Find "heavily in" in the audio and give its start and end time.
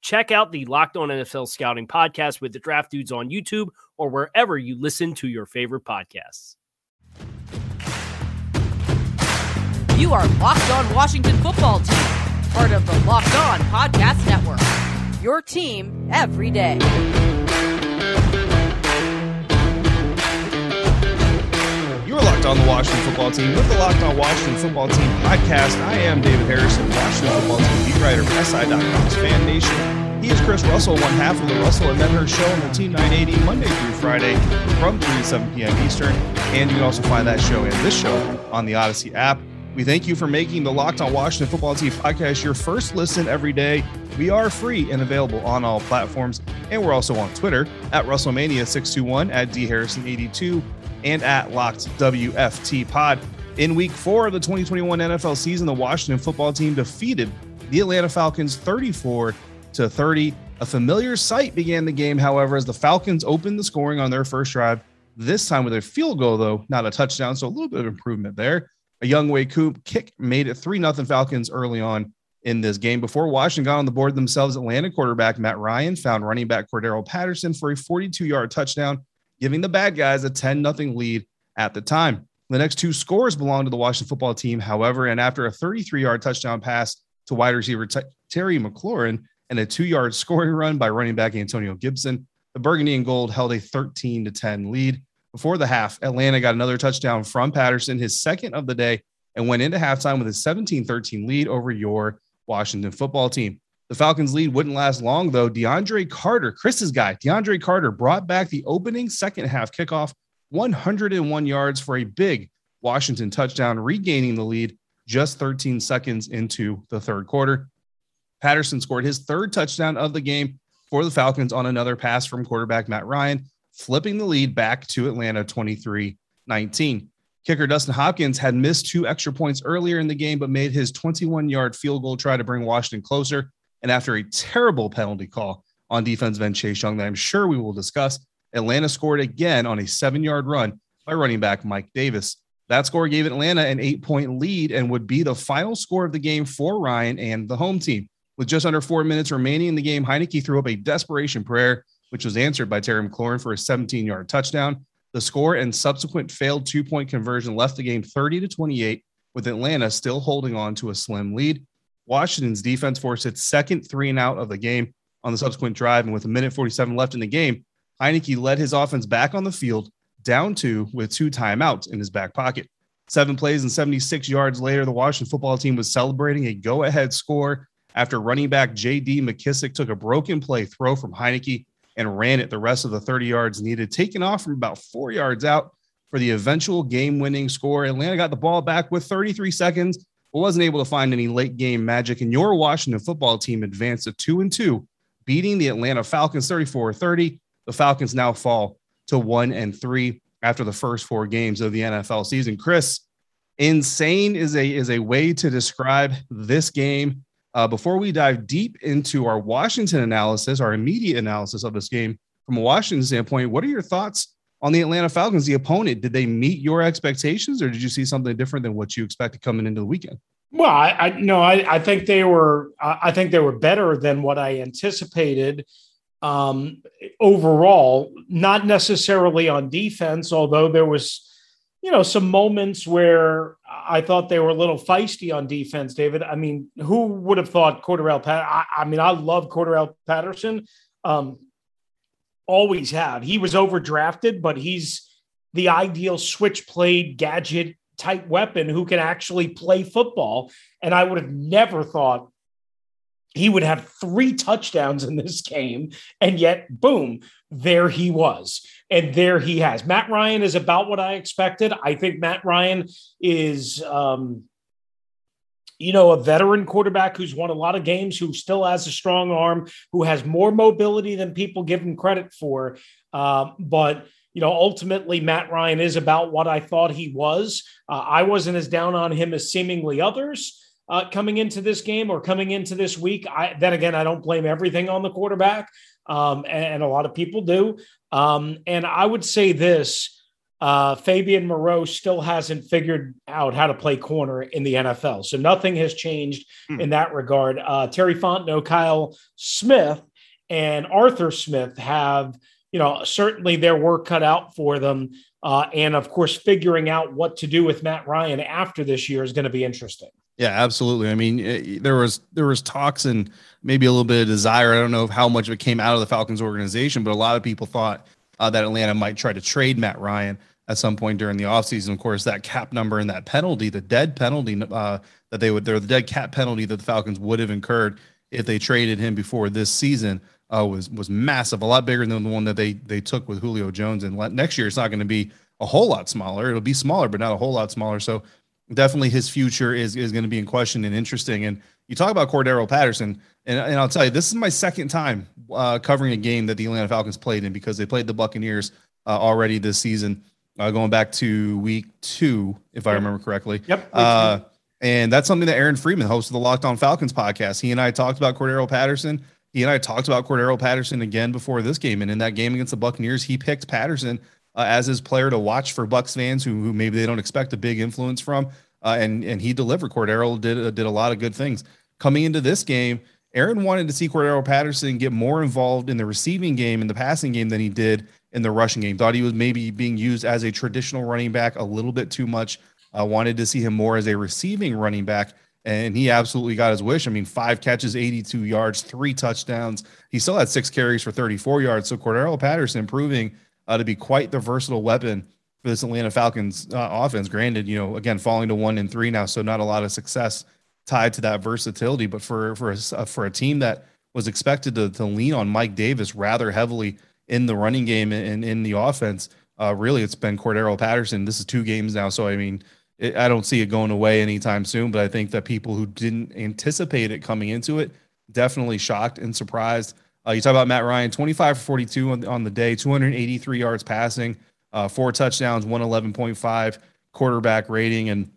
406.50-407.46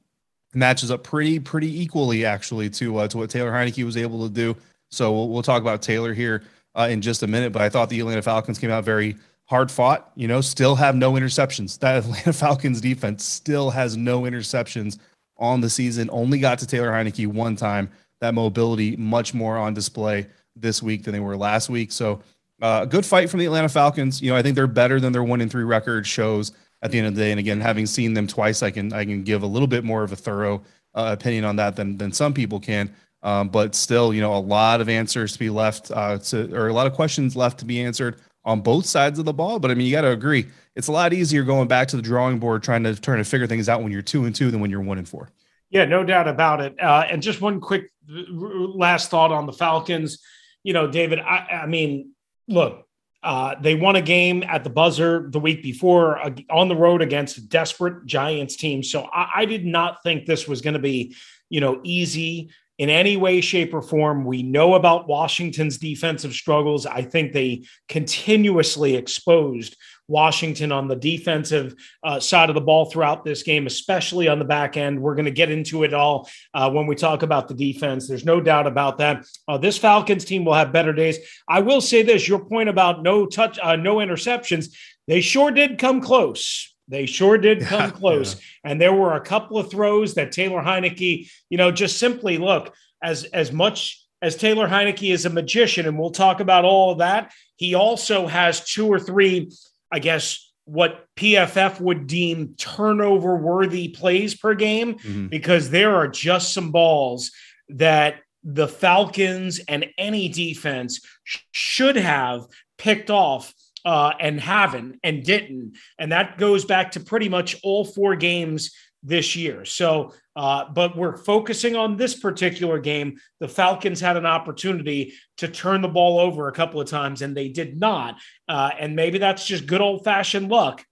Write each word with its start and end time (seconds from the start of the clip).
matches 0.53 0.91
up 0.91 1.03
pretty 1.03 1.39
pretty 1.39 1.81
equally 1.81 2.25
actually 2.25 2.69
to 2.69 2.97
uh, 2.97 3.07
to 3.07 3.17
what 3.17 3.29
Taylor 3.29 3.51
Heinicke 3.51 3.83
was 3.83 3.97
able 3.97 4.27
to 4.27 4.33
do. 4.33 4.55
So 4.91 5.11
we'll, 5.11 5.29
we'll 5.29 5.41
talk 5.41 5.61
about 5.61 5.81
Taylor 5.81 6.13
here 6.13 6.43
uh, 6.75 6.87
in 6.89 7.01
just 7.01 7.23
a 7.23 7.27
minute. 7.27 7.51
But 7.51 7.61
I 7.61 7.69
thought 7.69 7.89
the 7.89 7.99
Atlanta 7.99 8.21
Falcons 8.21 8.59
came 8.59 8.71
out 8.71 8.83
very 8.83 9.15
hard 9.45 9.69
fought, 9.69 10.11
you 10.15 10.27
know, 10.27 10.41
still 10.41 10.75
have 10.75 10.95
no 10.95 11.13
interceptions. 11.13 11.79
That 11.79 11.97
Atlanta 12.03 12.33
Falcons 12.33 12.81
defense 12.81 13.23
still 13.23 13.69
has 13.69 13.97
no 13.97 14.21
interceptions 14.21 14.97
on 15.37 15.61
the 15.61 15.69
season. 15.69 16.09
Only 16.11 16.39
got 16.39 16.59
to 16.59 16.67
Taylor 16.67 16.91
Heinicke 16.91 17.27
one 17.27 17.55
time. 17.55 17.89
That 18.21 18.33
mobility 18.33 18.95
much 18.95 19.33
more 19.33 19.57
on 19.57 19.73
display 19.73 20.27
this 20.55 20.81
week 20.81 21.03
than 21.03 21.13
they 21.13 21.19
were 21.19 21.35
last 21.35 21.69
week. 21.69 21.91
So 21.91 22.21
uh, 22.61 22.85
good 22.85 23.05
fight 23.05 23.29
from 23.29 23.41
the 23.41 23.45
Atlanta 23.45 23.67
Falcons. 23.67 24.21
You 24.21 24.31
know, 24.31 24.37
I 24.37 24.41
think 24.41 24.55
they're 24.55 24.67
better 24.67 24.99
than 24.99 25.11
their 25.11 25.23
one 25.23 25.41
in 25.41 25.49
three 25.49 25.63
record 25.65 26.07
shows 26.07 26.53
at 26.81 26.91
the 26.91 26.99
end 26.99 27.07
of 27.07 27.15
the 27.15 27.21
day. 27.21 27.31
And 27.31 27.39
again, 27.39 27.59
having 27.59 27.85
seen 27.85 28.13
them 28.13 28.27
twice, 28.27 28.63
I 28.63 28.71
can 28.71 28.93
I 28.93 29.03
can 29.03 29.23
give 29.23 29.43
a 29.43 29.47
little 29.47 29.67
bit 29.67 29.83
more 29.83 30.03
of 30.03 30.11
a 30.11 30.15
thorough 30.15 30.63
uh, 30.95 31.15
opinion 31.19 31.43
on 31.43 31.57
that 31.57 31.75
than 31.75 31.97
than 31.97 32.13
some 32.13 32.33
people 32.33 32.59
can. 32.59 32.93
Um, 33.23 33.47
but 33.47 33.73
still, 33.73 34.13
you 34.13 34.21
know, 34.21 34.35
a 34.35 34.37
lot 34.37 34.81
of 34.81 34.89
answers 34.89 35.33
to 35.33 35.39
be 35.39 35.49
left 35.49 35.89
uh, 35.91 36.17
to, 36.17 36.53
or 36.53 36.67
a 36.67 36.73
lot 36.73 36.87
of 36.87 36.93
questions 36.93 37.35
left 37.35 37.59
to 37.59 37.65
be 37.65 37.81
answered 37.81 38.19
on 38.45 38.59
both 38.59 38.85
sides 38.85 39.17
of 39.17 39.25
the 39.25 39.33
ball. 39.33 39.59
But 39.59 39.71
I 39.71 39.75
mean, 39.75 39.87
you 39.87 39.93
got 39.93 40.01
to 40.01 40.11
agree, 40.11 40.47
it's 40.75 40.87
a 40.87 40.91
lot 40.91 41.13
easier 41.13 41.43
going 41.43 41.69
back 41.69 41.87
to 41.89 41.95
the 41.95 42.01
drawing 42.01 42.37
board, 42.37 42.63
trying 42.63 42.83
to 42.83 42.99
trying 42.99 43.19
to 43.19 43.23
figure 43.23 43.47
things 43.47 43.69
out 43.69 43.81
when 43.81 43.91
you're 43.91 44.01
two 44.01 44.25
and 44.25 44.35
two 44.35 44.51
than 44.51 44.59
when 44.59 44.69
you're 44.69 44.81
one 44.81 44.97
and 44.97 45.07
four. 45.07 45.29
Yeah, 45.69 45.85
no 45.85 46.03
doubt 46.03 46.27
about 46.27 46.61
it. 46.61 46.79
Uh, 46.79 47.05
and 47.09 47.21
just 47.21 47.41
one 47.41 47.59
quick 47.59 47.89
last 48.07 49.09
thought 49.09 49.31
on 49.31 49.45
the 49.45 49.53
Falcons. 49.53 50.19
You 50.63 50.73
know, 50.73 50.87
David, 50.87 51.19
I, 51.19 51.61
I 51.63 51.65
mean, 51.65 52.11
look, 52.47 52.85
uh, 53.23 53.55
they 53.59 53.73
won 53.73 53.95
a 53.95 54.01
game 54.01 54.43
at 54.43 54.63
the 54.63 54.69
buzzer 54.69 55.29
the 55.31 55.39
week 55.39 55.63
before 55.63 56.19
uh, 56.19 56.31
on 56.49 56.67
the 56.67 56.75
road 56.75 57.01
against 57.01 57.37
a 57.37 57.41
desperate 57.41 58.05
Giants 58.05 58.55
team. 58.57 58.83
So 58.83 59.07
I, 59.11 59.29
I 59.37 59.45
did 59.45 59.65
not 59.65 60.03
think 60.03 60.25
this 60.25 60.47
was 60.47 60.61
going 60.61 60.73
to 60.73 60.79
be, 60.79 61.15
you 61.49 61.61
know, 61.61 61.79
easy 61.83 62.49
in 62.83 62.89
any 62.89 63.15
way, 63.15 63.39
shape, 63.39 63.73
or 63.73 63.81
form. 63.81 64.25
We 64.25 64.43
know 64.43 64.73
about 64.73 65.07
Washington's 65.07 65.77
defensive 65.77 66.33
struggles. 66.33 66.85
I 66.85 67.01
think 67.01 67.31
they 67.31 67.63
continuously 67.87 68.97
exposed 68.97 69.77
Washington 70.09 70.73
on 70.73 70.89
the 70.89 70.97
defensive 70.97 71.75
uh, 72.03 72.19
side 72.19 72.49
of 72.49 72.55
the 72.55 72.61
ball 72.61 72.91
throughout 72.91 73.23
this 73.23 73.41
game, 73.41 73.67
especially 73.67 74.27
on 74.27 74.37
the 74.37 74.43
back 74.43 74.75
end. 74.75 75.01
We're 75.01 75.15
going 75.15 75.23
to 75.23 75.31
get 75.31 75.49
into 75.49 75.83
it 75.83 75.93
all 75.93 76.29
uh, 76.53 76.69
when 76.71 76.85
we 76.85 76.95
talk 76.95 77.23
about 77.23 77.47
the 77.47 77.53
defense. 77.53 78.05
There's 78.05 78.25
no 78.25 78.41
doubt 78.41 78.67
about 78.67 78.97
that. 78.97 79.25
Uh, 79.47 79.57
this 79.57 79.77
Falcons 79.77 80.25
team 80.25 80.43
will 80.43 80.53
have 80.53 80.73
better 80.73 80.91
days. 80.91 81.19
I 81.47 81.61
will 81.61 81.79
say 81.79 82.01
this: 82.01 82.27
your 82.27 82.43
point 82.43 82.67
about 82.67 83.01
no 83.01 83.25
touch, 83.25 83.57
uh, 83.63 83.77
no 83.77 83.95
interceptions, 83.95 84.75
they 85.07 85.21
sure 85.21 85.51
did 85.51 85.77
come 85.77 86.01
close 86.01 86.72
They 86.93 87.07
sure 87.07 87.39
did 87.39 87.61
come 87.61 87.89
close. 87.91 88.35
Yeah. 88.35 88.71
And 88.71 88.81
there 88.81 88.93
were 88.93 89.15
a 89.15 89.21
couple 89.21 89.57
of 89.57 89.71
throws 89.71 90.13
that 90.13 90.31
Taylor 90.31 90.61
Heinicke, 90.61 91.29
you 91.49 91.57
know, 91.57 91.71
just 91.71 91.97
simply 91.97 92.37
look 92.37 92.73
as 93.01 93.23
as 93.25 93.51
much 93.51 93.99
as 94.21 94.35
Taylor 94.35 94.69
Heinicke 94.69 95.11
is 95.11 95.25
a 95.25 95.29
magician, 95.29 95.87
and 95.87 95.99
we'll 95.99 96.11
talk 96.11 96.39
about 96.39 96.65
all 96.65 96.91
of 96.91 96.99
that. 96.99 97.33
He 97.57 97.73
also 97.73 98.27
has 98.27 98.63
two 98.63 98.87
or 98.87 98.99
three, 98.99 99.51
I 99.91 99.99
guess, 99.99 100.53
what 100.65 101.07
PFF 101.17 101.81
would 101.81 102.07
deem 102.07 102.53
turnover 102.57 103.35
worthy 103.35 103.89
plays 103.89 104.35
per 104.35 104.53
game, 104.53 104.95
mm-hmm. 104.95 105.27
because 105.27 105.71
there 105.71 105.95
are 105.95 106.07
just 106.07 106.53
some 106.53 106.71
balls 106.71 107.31
that 107.69 108.21
the 108.43 108.67
Falcons 108.67 109.59
and 109.67 109.87
any 109.97 110.29
defense 110.29 111.01
sh- 111.23 111.39
should 111.51 111.95
have 111.95 112.45
picked 112.77 113.09
off 113.09 113.53
uh, 113.85 114.13
and 114.19 114.39
haven't 114.39 114.99
and 115.03 115.23
didn't. 115.23 115.77
And 115.99 116.11
that 116.11 116.37
goes 116.37 116.65
back 116.65 116.91
to 116.91 116.99
pretty 116.99 117.29
much 117.29 117.57
all 117.63 117.85
four 117.85 118.15
games 118.15 118.71
this 119.03 119.35
year. 119.35 119.65
So, 119.65 120.13
uh, 120.35 120.65
but 120.73 120.97
we're 120.97 121.17
focusing 121.17 121.75
on 121.75 121.97
this 121.97 122.17
particular 122.17 122.79
game. 122.79 123.17
The 123.39 123.49
Falcons 123.49 123.99
had 123.99 124.15
an 124.15 124.25
opportunity 124.25 125.13
to 125.37 125.47
turn 125.47 125.81
the 125.81 125.89
ball 125.89 126.19
over 126.19 126.47
a 126.47 126.53
couple 126.53 126.79
of 126.79 126.89
times 126.89 127.21
and 127.21 127.35
they 127.35 127.49
did 127.49 127.79
not. 127.79 128.15
Uh, 128.47 128.71
and 128.79 128.95
maybe 128.95 129.17
that's 129.17 129.45
just 129.45 129.67
good 129.67 129.81
old 129.81 130.05
fashioned 130.05 130.49
luck. 130.49 130.85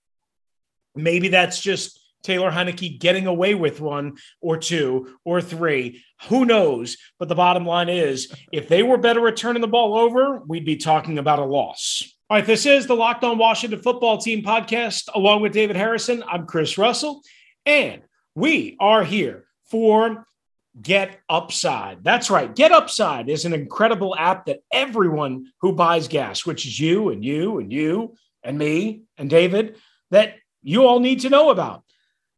Maybe 0.93 1.29
that's 1.29 1.61
just 1.61 1.99
Taylor 2.23 2.51
Heinicke 2.51 2.99
getting 2.99 3.27
away 3.27 3.55
with 3.55 3.81
one 3.81 4.17
or 4.41 4.57
two 4.57 5.17
or 5.23 5.41
three. 5.41 6.03
Who 6.27 6.45
knows? 6.45 6.97
But 7.17 7.29
the 7.29 7.35
bottom 7.35 7.65
line 7.65 7.89
is 7.89 8.31
if 8.51 8.67
they 8.67 8.83
were 8.83 8.97
better 8.97 9.27
at 9.27 9.37
turning 9.37 9.61
the 9.61 9.67
ball 9.67 9.97
over, 9.97 10.41
we'd 10.45 10.65
be 10.65 10.75
talking 10.75 11.17
about 11.17 11.39
a 11.39 11.45
loss. 11.45 12.03
All 12.31 12.37
right, 12.37 12.45
this 12.45 12.65
is 12.65 12.87
the 12.87 12.95
Locked 12.95 13.25
On 13.25 13.37
Washington 13.37 13.81
Football 13.81 14.17
Team 14.17 14.41
podcast, 14.41 15.09
along 15.13 15.41
with 15.41 15.51
David 15.51 15.75
Harrison. 15.75 16.23
I'm 16.25 16.45
Chris 16.45 16.77
Russell, 16.77 17.23
and 17.65 18.03
we 18.35 18.77
are 18.79 19.03
here 19.03 19.47
for 19.65 20.25
Get 20.81 21.19
Upside. 21.27 22.05
That's 22.05 22.29
right. 22.29 22.55
Get 22.55 22.71
Upside 22.71 23.27
is 23.27 23.43
an 23.43 23.51
incredible 23.51 24.15
app 24.17 24.45
that 24.45 24.61
everyone 24.71 25.47
who 25.59 25.73
buys 25.73 26.07
gas, 26.07 26.45
which 26.45 26.65
is 26.65 26.79
you 26.79 27.09
and 27.09 27.21
you 27.21 27.59
and 27.59 27.69
you 27.69 28.15
and 28.43 28.57
me 28.57 29.01
and 29.17 29.29
David, 29.29 29.75
that 30.11 30.35
you 30.63 30.85
all 30.85 31.01
need 31.01 31.19
to 31.19 31.29
know 31.29 31.49
about. 31.49 31.83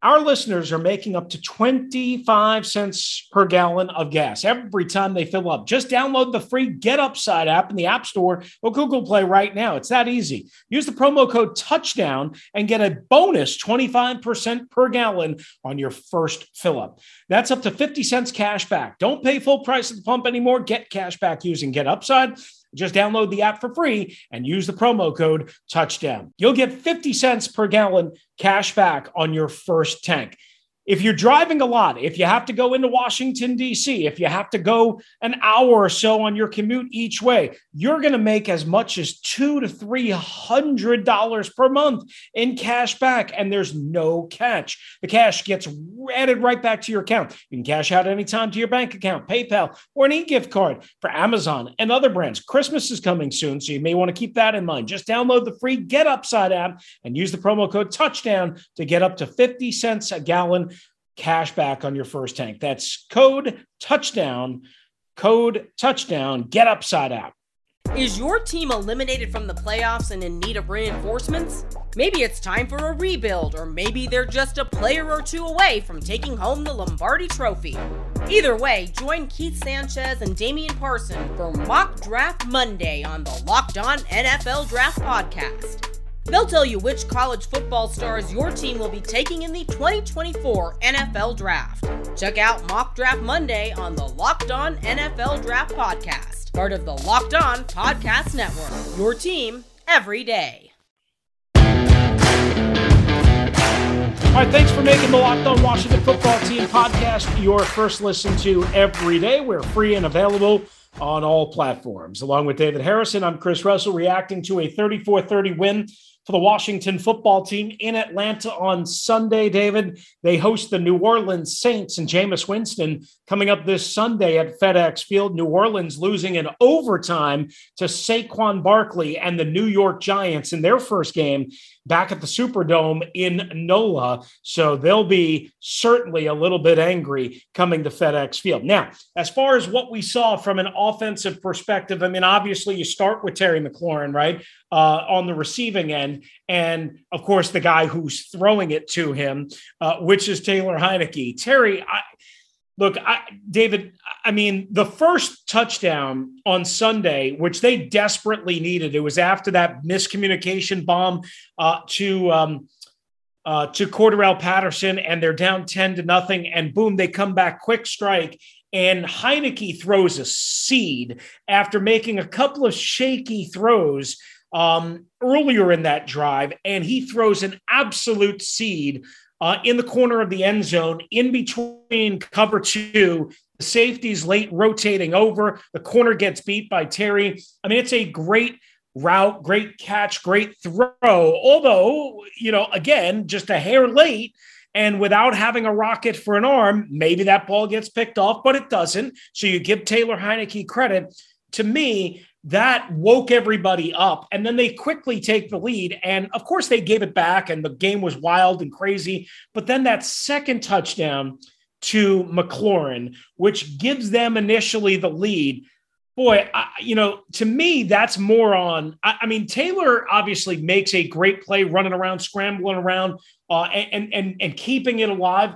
Our 0.03 0.19
listeners 0.19 0.73
are 0.73 0.77
making 0.77 1.15
up 1.15 1.29
to 1.29 1.41
25 1.41 2.67
cents 2.67 3.25
per 3.31 3.45
gallon 3.45 3.89
of 3.89 4.11
gas 4.11 4.43
every 4.43 4.85
time 4.85 5.13
they 5.13 5.23
fill 5.23 5.49
up. 5.49 5.65
Just 5.65 5.87
download 5.87 6.33
the 6.33 6.41
free 6.41 6.69
Get 6.69 6.99
Upside 6.99 7.47
app 7.47 7.69
in 7.69 7.77
the 7.77 7.85
App 7.85 8.05
Store 8.05 8.43
or 8.61 8.71
Google 8.73 9.03
Play 9.03 9.23
right 9.23 9.55
now. 9.55 9.77
It's 9.77 9.87
that 9.87 10.09
easy. 10.09 10.49
Use 10.69 10.85
the 10.85 10.91
promo 10.91 11.31
code 11.31 11.55
touchdown 11.55 12.33
and 12.53 12.67
get 12.67 12.81
a 12.81 12.97
bonus 13.09 13.57
25% 13.57 14.69
per 14.69 14.89
gallon 14.89 15.37
on 15.63 15.77
your 15.77 15.91
first 15.91 16.49
fill 16.53 16.81
up. 16.81 16.99
That's 17.29 17.49
up 17.49 17.61
to 17.61 17.71
50 17.71 18.03
cents 18.03 18.33
cash 18.33 18.67
back. 18.67 18.99
Don't 18.99 19.23
pay 19.23 19.39
full 19.39 19.59
price 19.59 19.89
at 19.89 19.95
the 19.95 20.03
pump 20.03 20.27
anymore. 20.27 20.59
Get 20.59 20.89
cash 20.89 21.17
back 21.17 21.45
using 21.45 21.71
Get 21.71 21.87
Upside. 21.87 22.37
Just 22.73 22.95
download 22.95 23.29
the 23.29 23.41
app 23.41 23.61
for 23.61 23.73
free 23.73 24.17
and 24.31 24.45
use 24.45 24.67
the 24.67 24.73
promo 24.73 25.15
code 25.15 25.51
touchdown. 25.69 26.33
You'll 26.37 26.53
get 26.53 26.73
50 26.73 27.13
cents 27.13 27.47
per 27.47 27.67
gallon 27.67 28.13
cash 28.37 28.75
back 28.75 29.09
on 29.15 29.33
your 29.33 29.47
first 29.47 30.03
tank 30.03 30.37
if 30.85 31.01
you're 31.01 31.13
driving 31.13 31.61
a 31.61 31.65
lot, 31.65 32.01
if 32.01 32.17
you 32.17 32.25
have 32.25 32.45
to 32.45 32.53
go 32.53 32.73
into 32.73 32.87
Washington, 32.87 33.55
D.C., 33.55 34.05
if 34.05 34.19
you 34.19 34.27
have 34.27 34.49
to 34.49 34.57
go 34.57 34.99
an 35.21 35.35
hour 35.41 35.69
or 35.69 35.89
so 35.89 36.21
on 36.21 36.35
your 36.35 36.47
commute 36.47 36.87
each 36.91 37.21
way, 37.21 37.57
you're 37.73 38.01
going 38.01 38.13
to 38.13 38.17
make 38.17 38.49
as 38.49 38.65
much 38.65 38.97
as 38.97 39.19
two 39.19 39.61
to 39.61 39.67
three 39.67 40.09
hundred 40.09 41.05
dollars 41.05 41.49
per 41.49 41.69
month 41.69 42.11
in 42.33 42.57
cash 42.57 42.99
back. 42.99 43.31
And 43.35 43.51
there's 43.51 43.73
no 43.73 44.23
catch. 44.23 44.97
The 45.01 45.07
cash 45.07 45.43
gets 45.45 45.67
added 46.13 46.39
right 46.39 46.61
back 46.61 46.81
to 46.81 46.91
your 46.91 47.01
account. 47.01 47.35
You 47.49 47.57
can 47.57 47.63
cash 47.63 47.91
out 47.91 48.07
anytime 48.07 48.51
to 48.51 48.59
your 48.59 48.67
bank 48.67 48.93
account, 48.93 49.27
PayPal, 49.27 49.77
or 49.95 50.05
an 50.05 50.11
e-gift 50.11 50.51
card 50.51 50.83
for 50.99 51.09
Amazon 51.09 51.73
and 51.79 51.91
other 51.91 52.09
brands. 52.09 52.41
Christmas 52.41 52.91
is 52.91 52.99
coming 52.99 53.31
soon, 53.31 53.61
so 53.61 53.71
you 53.71 53.79
may 53.79 53.93
want 53.93 54.09
to 54.09 54.19
keep 54.19 54.35
that 54.35 54.55
in 54.55 54.65
mind. 54.65 54.87
Just 54.87 55.07
download 55.07 55.45
the 55.45 55.57
free 55.59 55.77
Get 55.77 56.07
Upside 56.07 56.51
app 56.51 56.81
and 57.03 57.15
use 57.15 57.31
the 57.31 57.37
promo 57.37 57.71
code 57.71 57.91
touchdown 57.91 58.57
to 58.75 58.85
get 58.85 59.01
up 59.01 59.17
to 59.17 59.27
50 59.27 59.71
cents 59.71 60.11
a 60.11 60.19
gallon 60.19 60.72
cash 61.15 61.53
back 61.53 61.85
on 61.85 61.95
your 61.95 62.05
first 62.05 62.37
tank. 62.37 62.59
That's 62.59 63.05
code 63.09 63.65
touchdown, 63.79 64.63
code 65.15 65.67
touchdown, 65.77 66.43
get 66.43 66.67
upside 66.67 67.11
out. 67.11 67.33
Is 67.95 68.17
your 68.17 68.39
team 68.39 68.71
eliminated 68.71 69.31
from 69.31 69.45
the 69.45 69.53
playoffs 69.53 70.09
and 70.09 70.23
in 70.23 70.39
need 70.39 70.57
of 70.57 70.71
reinforcements? 70.71 71.63
Maybe 71.95 72.23
it's 72.23 72.39
time 72.39 72.65
for 72.65 72.77
a 72.77 72.93
rebuild, 72.93 73.53
or 73.53 73.67
maybe 73.67 74.07
they're 74.07 74.25
just 74.25 74.57
a 74.57 74.65
player 74.65 75.11
or 75.11 75.21
two 75.21 75.45
away 75.45 75.81
from 75.81 75.99
taking 75.99 76.35
home 76.35 76.63
the 76.63 76.73
Lombardi 76.73 77.27
Trophy. 77.27 77.77
Either 78.27 78.57
way, 78.57 78.91
join 78.97 79.27
Keith 79.27 79.63
Sanchez 79.63 80.23
and 80.23 80.35
Damian 80.35 80.75
Parson 80.77 81.37
for 81.37 81.51
Mock 81.51 82.01
Draft 82.01 82.47
Monday 82.47 83.03
on 83.03 83.25
the 83.25 83.43
Locked 83.45 83.77
On 83.77 83.99
NFL 83.99 84.69
Draft 84.69 84.99
Podcast. 84.99 86.02
They'll 86.25 86.45
tell 86.45 86.65
you 86.65 86.79
which 86.79 87.07
college 87.07 87.47
football 87.47 87.87
stars 87.89 88.31
your 88.31 88.49
team 88.49 88.79
will 88.79 88.89
be 88.89 89.01
taking 89.01 89.41
in 89.43 89.51
the 89.51 89.65
2024 89.65 90.77
NFL 90.79 91.35
Draft. 91.35 91.85
Check 92.17 92.37
out 92.37 92.65
Mock 92.69 92.95
Draft 92.95 93.21
Monday 93.21 93.73
on 93.73 93.95
the 93.95 94.05
Locked 94.05 94.49
On 94.49 94.77
NFL 94.77 95.41
Draft 95.41 95.75
Podcast, 95.75 96.53
part 96.53 96.71
of 96.71 96.85
the 96.85 96.93
Locked 96.93 97.33
On 97.33 97.57
Podcast 97.65 98.35
Network. 98.35 98.97
Your 98.97 99.13
team 99.13 99.65
every 99.87 100.23
day. 100.23 100.71
All 104.33 104.39
right, 104.39 104.51
thanks 104.51 104.71
for 104.71 104.81
making 104.81 105.11
the 105.11 105.17
Locked 105.17 105.45
On 105.45 105.61
Washington 105.61 106.01
Football 106.01 106.39
Team 106.39 106.63
podcast 106.63 107.43
your 107.43 107.59
first 107.59 108.01
listen 108.01 108.35
to 108.37 108.63
every 108.73 109.19
day. 109.19 109.41
We're 109.41 109.61
free 109.61 109.93
and 109.95 110.05
available 110.05 110.63
on 110.99 111.23
all 111.23 111.51
platforms. 111.51 112.21
Along 112.21 112.45
with 112.45 112.57
David 112.57 112.81
Harrison, 112.81 113.23
I'm 113.23 113.37
Chris 113.37 113.63
Russell 113.65 113.93
reacting 113.93 114.41
to 114.43 114.61
a 114.61 114.67
34 114.67 115.21
30 115.23 115.51
win 115.53 115.87
for 116.25 116.31
the 116.31 116.39
Washington 116.39 116.99
football 116.99 117.45
team 117.45 117.75
in 117.79 117.95
Atlanta 117.95 118.53
on 118.53 118.85
Sunday, 118.85 119.49
David. 119.49 119.99
They 120.21 120.37
host 120.37 120.69
the 120.69 120.79
New 120.79 120.97
Orleans 120.97 121.57
Saints 121.57 121.97
and 121.97 122.07
Jameis 122.07 122.47
Winston 122.47 123.05
coming 123.27 123.49
up 123.49 123.65
this 123.65 123.93
Sunday 123.93 124.37
at 124.37 124.59
FedEx 124.59 125.03
Field. 125.03 125.35
New 125.35 125.45
Orleans 125.45 125.97
losing 125.97 126.35
in 126.35 126.47
overtime 126.61 127.49
to 127.77 127.85
Saquon 127.85 128.63
Barkley 128.63 129.17
and 129.17 129.39
the 129.39 129.45
New 129.45 129.65
York 129.65 130.01
Giants 130.01 130.53
in 130.53 130.61
their 130.61 130.79
first 130.79 131.13
game 131.13 131.51
back 131.85 132.11
at 132.11 132.21
the 132.21 132.27
Superdome 132.27 133.09
in 133.13 133.49
NOLA. 133.53 134.25
So 134.41 134.75
they'll 134.75 135.03
be 135.03 135.51
certainly 135.59 136.27
a 136.27 136.33
little 136.33 136.59
bit 136.59 136.79
angry 136.79 137.43
coming 137.53 137.83
to 137.83 137.89
FedEx 137.89 138.39
Field. 138.39 138.63
Now, 138.63 138.91
as 139.15 139.29
far 139.29 139.57
as 139.57 139.67
what 139.67 139.91
we 139.91 140.01
saw 140.01 140.37
from 140.37 140.59
an 140.59 140.67
offensive 140.75 141.41
perspective, 141.41 142.03
I 142.03 142.07
mean, 142.07 142.23
obviously 142.23 142.75
you 142.75 142.85
start 142.85 143.23
with 143.23 143.35
Terry 143.35 143.59
McLaurin, 143.59 144.13
right, 144.13 144.43
uh, 144.71 145.05
on 145.07 145.27
the 145.27 145.35
receiving 145.35 145.91
end. 145.91 146.23
And 146.47 146.99
of 147.11 147.23
course, 147.23 147.51
the 147.51 147.59
guy 147.59 147.85
who's 147.85 148.27
throwing 148.27 148.71
it 148.71 148.87
to 148.89 149.13
him, 149.13 149.49
uh, 149.81 149.97
which 149.97 150.29
is 150.29 150.41
Taylor 150.41 150.77
Heinicke. 150.77 151.41
Terry, 151.41 151.81
I, 151.81 151.99
Look, 152.77 152.97
I, 152.97 153.19
David, 153.49 153.93
I 154.25 154.31
mean, 154.31 154.67
the 154.71 154.85
first 154.85 155.47
touchdown 155.47 156.37
on 156.45 156.65
Sunday, 156.65 157.35
which 157.37 157.61
they 157.61 157.85
desperately 157.85 158.59
needed, 158.59 158.95
it 158.95 158.99
was 158.99 159.19
after 159.19 159.51
that 159.51 159.83
miscommunication 159.83 160.85
bomb 160.85 161.21
uh, 161.59 161.81
to 161.89 162.31
um, 162.31 162.67
uh, 163.45 163.67
to 163.67 163.87
Cordarrelle 163.87 164.39
Patterson, 164.39 164.97
and 164.97 165.21
they're 165.21 165.33
down 165.33 165.65
ten 165.65 165.95
to 165.95 166.03
nothing, 166.03 166.47
and 166.47 166.73
boom, 166.73 166.95
they 166.95 167.07
come 167.07 167.35
back 167.35 167.61
quick 167.61 167.85
strike, 167.85 168.39
and 168.71 169.05
Heinicke 169.05 169.81
throws 169.81 170.17
a 170.17 170.25
seed 170.25 171.21
after 171.47 171.79
making 171.79 172.17
a 172.17 172.27
couple 172.27 172.65
of 172.65 172.73
shaky 172.73 173.45
throws 173.45 174.17
um, 174.53 175.05
earlier 175.21 175.71
in 175.71 175.83
that 175.83 176.07
drive, 176.07 176.53
and 176.63 176.83
he 176.83 177.05
throws 177.05 177.43
an 177.43 177.59
absolute 177.69 178.41
seed 178.41 179.03
uh, 179.43 179.59
in 179.65 179.75
the 179.75 179.83
corner 179.83 180.21
of 180.21 180.29
the 180.29 180.41
end 180.41 180.63
zone, 180.63 181.01
in 181.11 181.33
between 181.33 182.17
cover 182.17 182.61
two. 182.61 183.29
The 183.57 183.65
safety's 183.65 184.25
late 184.25 184.47
rotating 184.53 185.13
over. 185.13 185.59
The 185.73 185.81
corner 185.81 186.13
gets 186.13 186.39
beat 186.39 186.69
by 186.69 186.85
Terry. 186.85 187.43
I 187.61 187.67
mean, 187.67 187.77
it's 187.77 187.91
a 187.91 188.05
great 188.05 188.57
route, 188.95 189.43
great 189.43 189.77
catch, 189.77 190.23
great 190.23 190.55
throw. 190.63 190.87
Although, 191.03 192.23
you 192.39 192.53
know, 192.53 192.67
again, 192.71 193.27
just 193.27 193.49
a 193.49 193.59
hair 193.59 193.85
late. 193.85 194.33
And 194.73 195.01
without 195.01 195.35
having 195.35 195.65
a 195.65 195.75
rocket 195.75 196.15
for 196.15 196.35
an 196.35 196.45
arm, 196.45 196.87
maybe 196.89 197.23
that 197.23 197.45
ball 197.45 197.67
gets 197.67 197.89
picked 197.89 198.17
off, 198.17 198.45
but 198.45 198.55
it 198.55 198.69
doesn't. 198.69 199.19
So 199.33 199.47
you 199.47 199.59
give 199.59 199.83
Taylor 199.83 200.15
Heinicke 200.15 200.69
credit. 200.69 201.13
To 201.51 201.65
me, 201.65 202.25
that 202.45 202.91
woke 202.91 203.31
everybody 203.31 203.93
up. 203.93 204.27
And 204.31 204.45
then 204.45 204.55
they 204.55 204.69
quickly 204.69 205.21
take 205.21 205.49
the 205.49 205.59
lead. 205.59 205.99
And 206.03 206.29
of 206.33 206.43
course, 206.43 206.67
they 206.67 206.81
gave 206.81 207.01
it 207.01 207.13
back, 207.13 207.49
and 207.49 207.63
the 207.63 207.69
game 207.69 208.01
was 208.01 208.17
wild 208.17 208.61
and 208.61 208.71
crazy. 208.71 209.29
But 209.53 209.67
then 209.67 209.83
that 209.83 210.03
second 210.03 210.61
touchdown 210.61 211.39
to 211.81 212.23
McLaurin, 212.25 213.15
which 213.35 213.77
gives 213.77 214.09
them 214.09 214.37
initially 214.37 214.95
the 214.95 215.09
lead. 215.09 215.65
Boy, 216.15 216.47
I, 216.53 216.67
you 216.79 216.95
know, 216.95 217.21
to 217.33 217.45
me, 217.45 217.83
that's 217.83 218.17
more 218.17 218.53
on. 218.53 218.97
I, 219.03 219.17
I, 219.21 219.25
mean, 219.25 219.47
Taylor 219.47 220.05
obviously 220.11 220.61
makes 220.61 220.93
a 220.93 221.07
great 221.07 221.43
play 221.43 221.63
running 221.63 221.91
around, 221.91 222.19
scrambling 222.19 222.77
around 222.77 223.19
uh, 223.49 223.63
and 223.63 224.13
and 224.13 224.35
and 224.39 224.55
keeping 224.55 224.99
it 224.99 225.09
alive. 225.09 225.55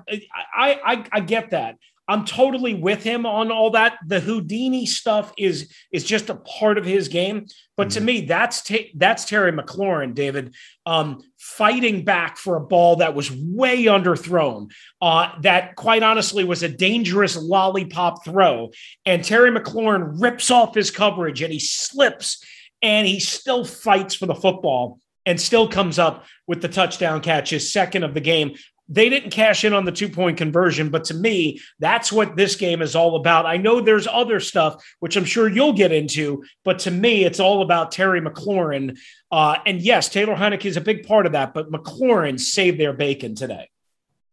I, 0.55 0.79
I 0.83 1.05
I 1.11 1.19
get 1.19 1.51
that. 1.51 1.75
I'm 2.07 2.23
totally 2.23 2.73
with 2.73 3.03
him 3.03 3.25
on 3.25 3.51
all 3.51 3.71
that. 3.71 3.97
The 4.05 4.19
Houdini 4.19 4.85
stuff 4.85 5.33
is 5.37 5.73
is 5.91 6.03
just 6.03 6.29
a 6.29 6.35
part 6.35 6.77
of 6.77 6.85
his 6.85 7.09
game, 7.09 7.47
but 7.75 7.89
mm-hmm. 7.89 7.97
to 7.97 8.03
me, 8.03 8.21
that's 8.21 8.63
ta- 8.63 8.91
that's 8.95 9.25
Terry 9.25 9.51
McLaurin, 9.51 10.13
David, 10.13 10.55
um, 10.85 11.21
fighting 11.37 12.05
back 12.05 12.37
for 12.37 12.55
a 12.55 12.61
ball 12.61 12.97
that 12.97 13.13
was 13.13 13.31
way 13.31 13.85
underthrown. 13.85 14.71
Uh, 15.01 15.31
that 15.41 15.75
quite 15.75 16.03
honestly 16.03 16.43
was 16.43 16.63
a 16.63 16.69
dangerous 16.69 17.35
lollipop 17.35 18.23
throw, 18.23 18.71
and 19.05 19.23
Terry 19.23 19.51
McLaurin 19.51 20.21
rips 20.21 20.49
off 20.49 20.75
his 20.75 20.91
coverage 20.91 21.41
and 21.41 21.51
he 21.51 21.59
slips, 21.59 22.43
and 22.81 23.05
he 23.05 23.19
still 23.19 23.65
fights 23.65 24.15
for 24.15 24.27
the 24.27 24.35
football 24.35 24.99
and 25.25 25.41
still 25.41 25.67
comes 25.67 25.99
up 25.99 26.25
with 26.47 26.61
the 26.61 26.69
touchdown 26.69 27.19
catch, 27.19 27.49
his 27.49 27.71
second 27.71 28.03
of 28.03 28.13
the 28.13 28.21
game 28.21 28.55
they 28.89 29.09
didn't 29.09 29.31
cash 29.31 29.63
in 29.63 29.73
on 29.73 29.85
the 29.85 29.91
two 29.91 30.09
point 30.09 30.37
conversion, 30.37 30.89
but 30.89 31.03
to 31.05 31.13
me, 31.13 31.59
that's 31.79 32.11
what 32.11 32.35
this 32.35 32.55
game 32.55 32.81
is 32.81 32.95
all 32.95 33.15
about. 33.15 33.45
I 33.45 33.57
know 33.57 33.81
there's 33.81 34.07
other 34.07 34.39
stuff, 34.39 34.83
which 34.99 35.15
I'm 35.17 35.25
sure 35.25 35.49
you'll 35.49 35.73
get 35.73 35.91
into, 35.91 36.43
but 36.63 36.79
to 36.79 36.91
me, 36.91 37.25
it's 37.25 37.39
all 37.39 37.61
about 37.61 37.91
Terry 37.91 38.21
McLaurin. 38.21 38.97
Uh, 39.31 39.57
and 39.65 39.81
yes, 39.81 40.09
Taylor 40.09 40.35
Heinicke 40.35 40.65
is 40.65 40.77
a 40.77 40.81
big 40.81 41.05
part 41.05 41.25
of 41.25 41.33
that, 41.33 41.53
but 41.53 41.71
McLaurin 41.71 42.39
saved 42.39 42.79
their 42.79 42.93
bacon 42.93 43.35
today. 43.35 43.69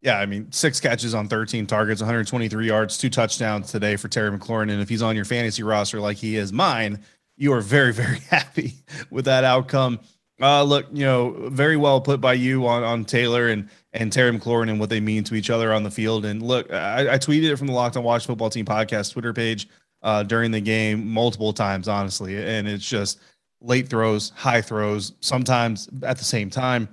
Yeah, 0.01 0.19
I 0.19 0.27
mean, 0.27 0.51
six 0.51 0.79
catches 0.79 1.15
on 1.15 1.27
13 1.27 1.65
targets, 1.65 1.99
123 1.99 2.67
yards, 2.67 2.97
two 2.97 3.09
touchdowns 3.09 3.71
today 3.71 3.95
for 3.95 4.07
Terry 4.07 4.37
McLaurin. 4.37 4.71
And 4.71 4.79
if 4.79 4.87
he's 4.87 5.01
on 5.01 5.15
your 5.15 5.25
fantasy 5.25 5.63
roster 5.63 5.99
like 5.99 6.17
he 6.17 6.35
is 6.35 6.53
mine, 6.53 7.03
you 7.37 7.51
are 7.53 7.61
very, 7.61 7.91
very 7.91 8.19
happy 8.29 8.75
with 9.09 9.25
that 9.25 9.43
outcome. 9.43 9.99
Uh, 10.39 10.63
look, 10.63 10.85
you 10.91 11.05
know, 11.05 11.49
very 11.49 11.77
well 11.77 12.01
put 12.01 12.19
by 12.19 12.33
you 12.33 12.67
on 12.67 12.83
on 12.83 13.05
Taylor 13.05 13.47
and 13.47 13.69
and 13.95 14.11
Terry 14.11 14.31
McLaurin 14.31 14.69
and 14.69 14.79
what 14.79 14.89
they 14.89 14.99
mean 14.99 15.23
to 15.25 15.35
each 15.35 15.49
other 15.49 15.73
on 15.73 15.83
the 15.83 15.91
field. 15.91 16.25
And 16.25 16.41
look, 16.41 16.71
I, 16.71 17.13
I 17.13 17.17
tweeted 17.17 17.51
it 17.51 17.55
from 17.55 17.67
the 17.67 17.73
Locked 17.73 17.97
On 17.97 18.03
Watch 18.03 18.25
Football 18.25 18.49
Team 18.49 18.65
podcast 18.65 19.13
Twitter 19.13 19.33
page 19.33 19.67
uh, 20.03 20.23
during 20.23 20.51
the 20.51 20.59
game 20.59 21.07
multiple 21.07 21.53
times, 21.53 21.87
honestly, 21.87 22.37
and 22.37 22.67
it's 22.67 22.87
just 22.87 23.19
late 23.61 23.87
throws, 23.87 24.31
high 24.35 24.61
throws, 24.61 25.13
sometimes 25.21 25.89
at 26.03 26.17
the 26.17 26.23
same 26.23 26.49
time. 26.49 26.87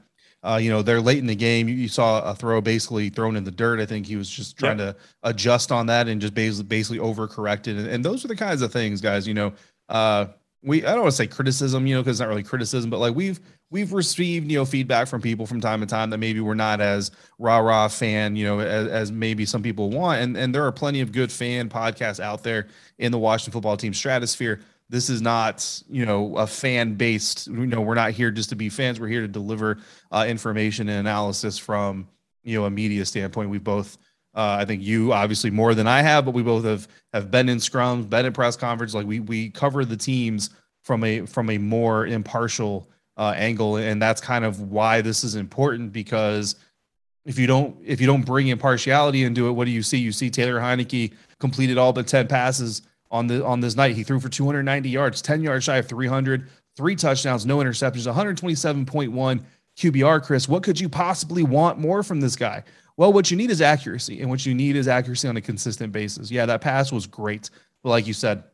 Uh, 0.44 0.58
you 0.60 0.70
know, 0.70 0.82
they're 0.82 1.00
late 1.00 1.18
in 1.18 1.26
the 1.26 1.36
game. 1.36 1.68
You, 1.68 1.74
you, 1.74 1.88
saw 1.88 2.20
a 2.28 2.34
throw 2.34 2.60
basically 2.60 3.10
thrown 3.10 3.36
in 3.36 3.44
the 3.44 3.50
dirt. 3.52 3.78
I 3.78 3.86
think 3.86 4.06
he 4.06 4.16
was 4.16 4.28
just 4.28 4.56
trying 4.56 4.80
yep. 4.80 4.96
to 4.96 5.02
adjust 5.22 5.70
on 5.70 5.86
that 5.86 6.08
and 6.08 6.20
just 6.20 6.34
basically 6.34 6.64
basically 6.64 6.98
overcorrected. 6.98 7.78
And, 7.78 7.86
and 7.86 8.04
those 8.04 8.24
are 8.24 8.28
the 8.28 8.34
kinds 8.34 8.60
of 8.60 8.72
things, 8.72 9.00
guys. 9.00 9.28
You 9.28 9.34
know, 9.34 9.52
uh, 9.88 10.26
we 10.62 10.84
I 10.84 10.92
don't 10.92 11.02
want 11.02 11.12
to 11.12 11.16
say 11.16 11.28
criticism, 11.28 11.86
you 11.86 11.94
know, 11.94 12.00
because 12.00 12.16
it's 12.16 12.20
not 12.20 12.28
really 12.28 12.42
criticism, 12.42 12.90
but 12.90 12.98
like 12.98 13.14
we've 13.14 13.38
we've 13.72 13.92
received 13.92 14.50
you 14.50 14.58
know 14.58 14.64
feedback 14.64 15.08
from 15.08 15.20
people 15.20 15.46
from 15.46 15.60
time 15.60 15.80
to 15.80 15.86
time 15.86 16.10
that 16.10 16.18
maybe 16.18 16.38
we're 16.38 16.54
not 16.54 16.80
as 16.80 17.10
rah 17.38 17.58
rah 17.58 17.88
fan, 17.88 18.36
you 18.36 18.44
know, 18.44 18.60
as, 18.60 18.86
as 18.86 19.12
maybe 19.12 19.44
some 19.44 19.62
people 19.62 19.90
want, 19.90 20.20
and 20.20 20.36
and 20.36 20.54
there 20.54 20.64
are 20.64 20.70
plenty 20.70 21.00
of 21.00 21.10
good 21.10 21.32
fan 21.32 21.68
podcasts 21.68 22.20
out 22.20 22.44
there 22.44 22.68
in 22.98 23.10
the 23.10 23.18
Washington 23.18 23.52
football 23.52 23.76
team 23.76 23.92
stratosphere. 23.92 24.60
This 24.88 25.08
is 25.08 25.22
not 25.22 25.82
you 25.88 26.06
know 26.06 26.36
a 26.36 26.46
fan 26.46 26.94
based. 26.94 27.48
You 27.48 27.66
know, 27.66 27.80
we're 27.80 27.94
not 27.94 28.12
here 28.12 28.30
just 28.30 28.50
to 28.50 28.56
be 28.56 28.68
fans. 28.68 29.00
We're 29.00 29.08
here 29.08 29.22
to 29.22 29.28
deliver 29.28 29.78
uh, 30.12 30.26
information 30.28 30.88
and 30.88 31.00
analysis 31.00 31.58
from 31.58 32.06
you 32.44 32.60
know 32.60 32.66
a 32.66 32.70
media 32.70 33.04
standpoint. 33.04 33.50
We 33.50 33.58
both 33.58 33.96
uh, 34.34 34.58
I 34.60 34.64
think 34.64 34.82
you 34.82 35.12
obviously 35.12 35.50
more 35.50 35.74
than 35.74 35.86
I 35.86 36.02
have, 36.02 36.24
but 36.24 36.34
we 36.34 36.42
both 36.42 36.64
have 36.64 36.88
have 37.12 37.30
been 37.30 37.48
in 37.48 37.58
scrums, 37.58 38.08
been 38.08 38.26
in 38.26 38.32
press 38.32 38.56
conference. 38.56 38.94
Like 38.94 39.06
we 39.06 39.20
we 39.20 39.50
cover 39.50 39.84
the 39.84 39.96
teams 39.96 40.50
from 40.82 41.04
a 41.04 41.24
from 41.26 41.48
a 41.48 41.58
more 41.58 42.06
impartial 42.06 42.90
uh, 43.16 43.34
angle, 43.36 43.76
and 43.76 44.00
that's 44.00 44.20
kind 44.20 44.44
of 44.44 44.60
why 44.70 45.00
this 45.00 45.24
is 45.24 45.34
important 45.34 45.92
because 45.92 46.56
if 47.24 47.38
you 47.38 47.46
don't 47.46 47.76
if 47.84 48.00
you 48.00 48.06
don't 48.06 48.24
bring 48.24 48.48
impartiality 48.48 49.24
into 49.24 49.48
it, 49.48 49.52
what 49.52 49.66
do 49.66 49.70
you 49.70 49.82
see? 49.82 49.98
You 49.98 50.12
see 50.12 50.30
Taylor 50.30 50.58
Heinicke 50.58 51.12
completed 51.38 51.78
all 51.78 51.92
but 51.92 52.06
ten 52.06 52.26
passes 52.26 52.82
on 53.10 53.26
the 53.26 53.44
on 53.44 53.60
this 53.60 53.76
night. 53.76 53.94
He 53.94 54.02
threw 54.02 54.18
for 54.18 54.28
290 54.28 54.88
yards, 54.88 55.22
10 55.22 55.42
yards 55.42 55.64
shy 55.64 55.76
of 55.76 55.86
300, 55.86 56.48
three 56.76 56.96
touchdowns, 56.96 57.46
no 57.46 57.58
interceptions, 57.58 58.12
127.1 58.12 59.44
QBR. 59.76 60.22
Chris, 60.22 60.48
what 60.48 60.62
could 60.62 60.80
you 60.80 60.88
possibly 60.88 61.42
want 61.42 61.78
more 61.78 62.02
from 62.02 62.20
this 62.20 62.34
guy? 62.34 62.64
Well, 62.96 63.12
what 63.12 63.30
you 63.30 63.36
need 63.36 63.50
is 63.50 63.62
accuracy, 63.62 64.20
and 64.20 64.28
what 64.28 64.44
you 64.44 64.54
need 64.54 64.76
is 64.76 64.88
accuracy 64.88 65.28
on 65.28 65.36
a 65.36 65.40
consistent 65.40 65.92
basis. 65.92 66.30
Yeah, 66.30 66.46
that 66.46 66.60
pass 66.60 66.92
was 66.92 67.06
great, 67.06 67.50
but 67.82 67.90
like 67.90 68.06
you 68.06 68.12
said, 68.12 68.44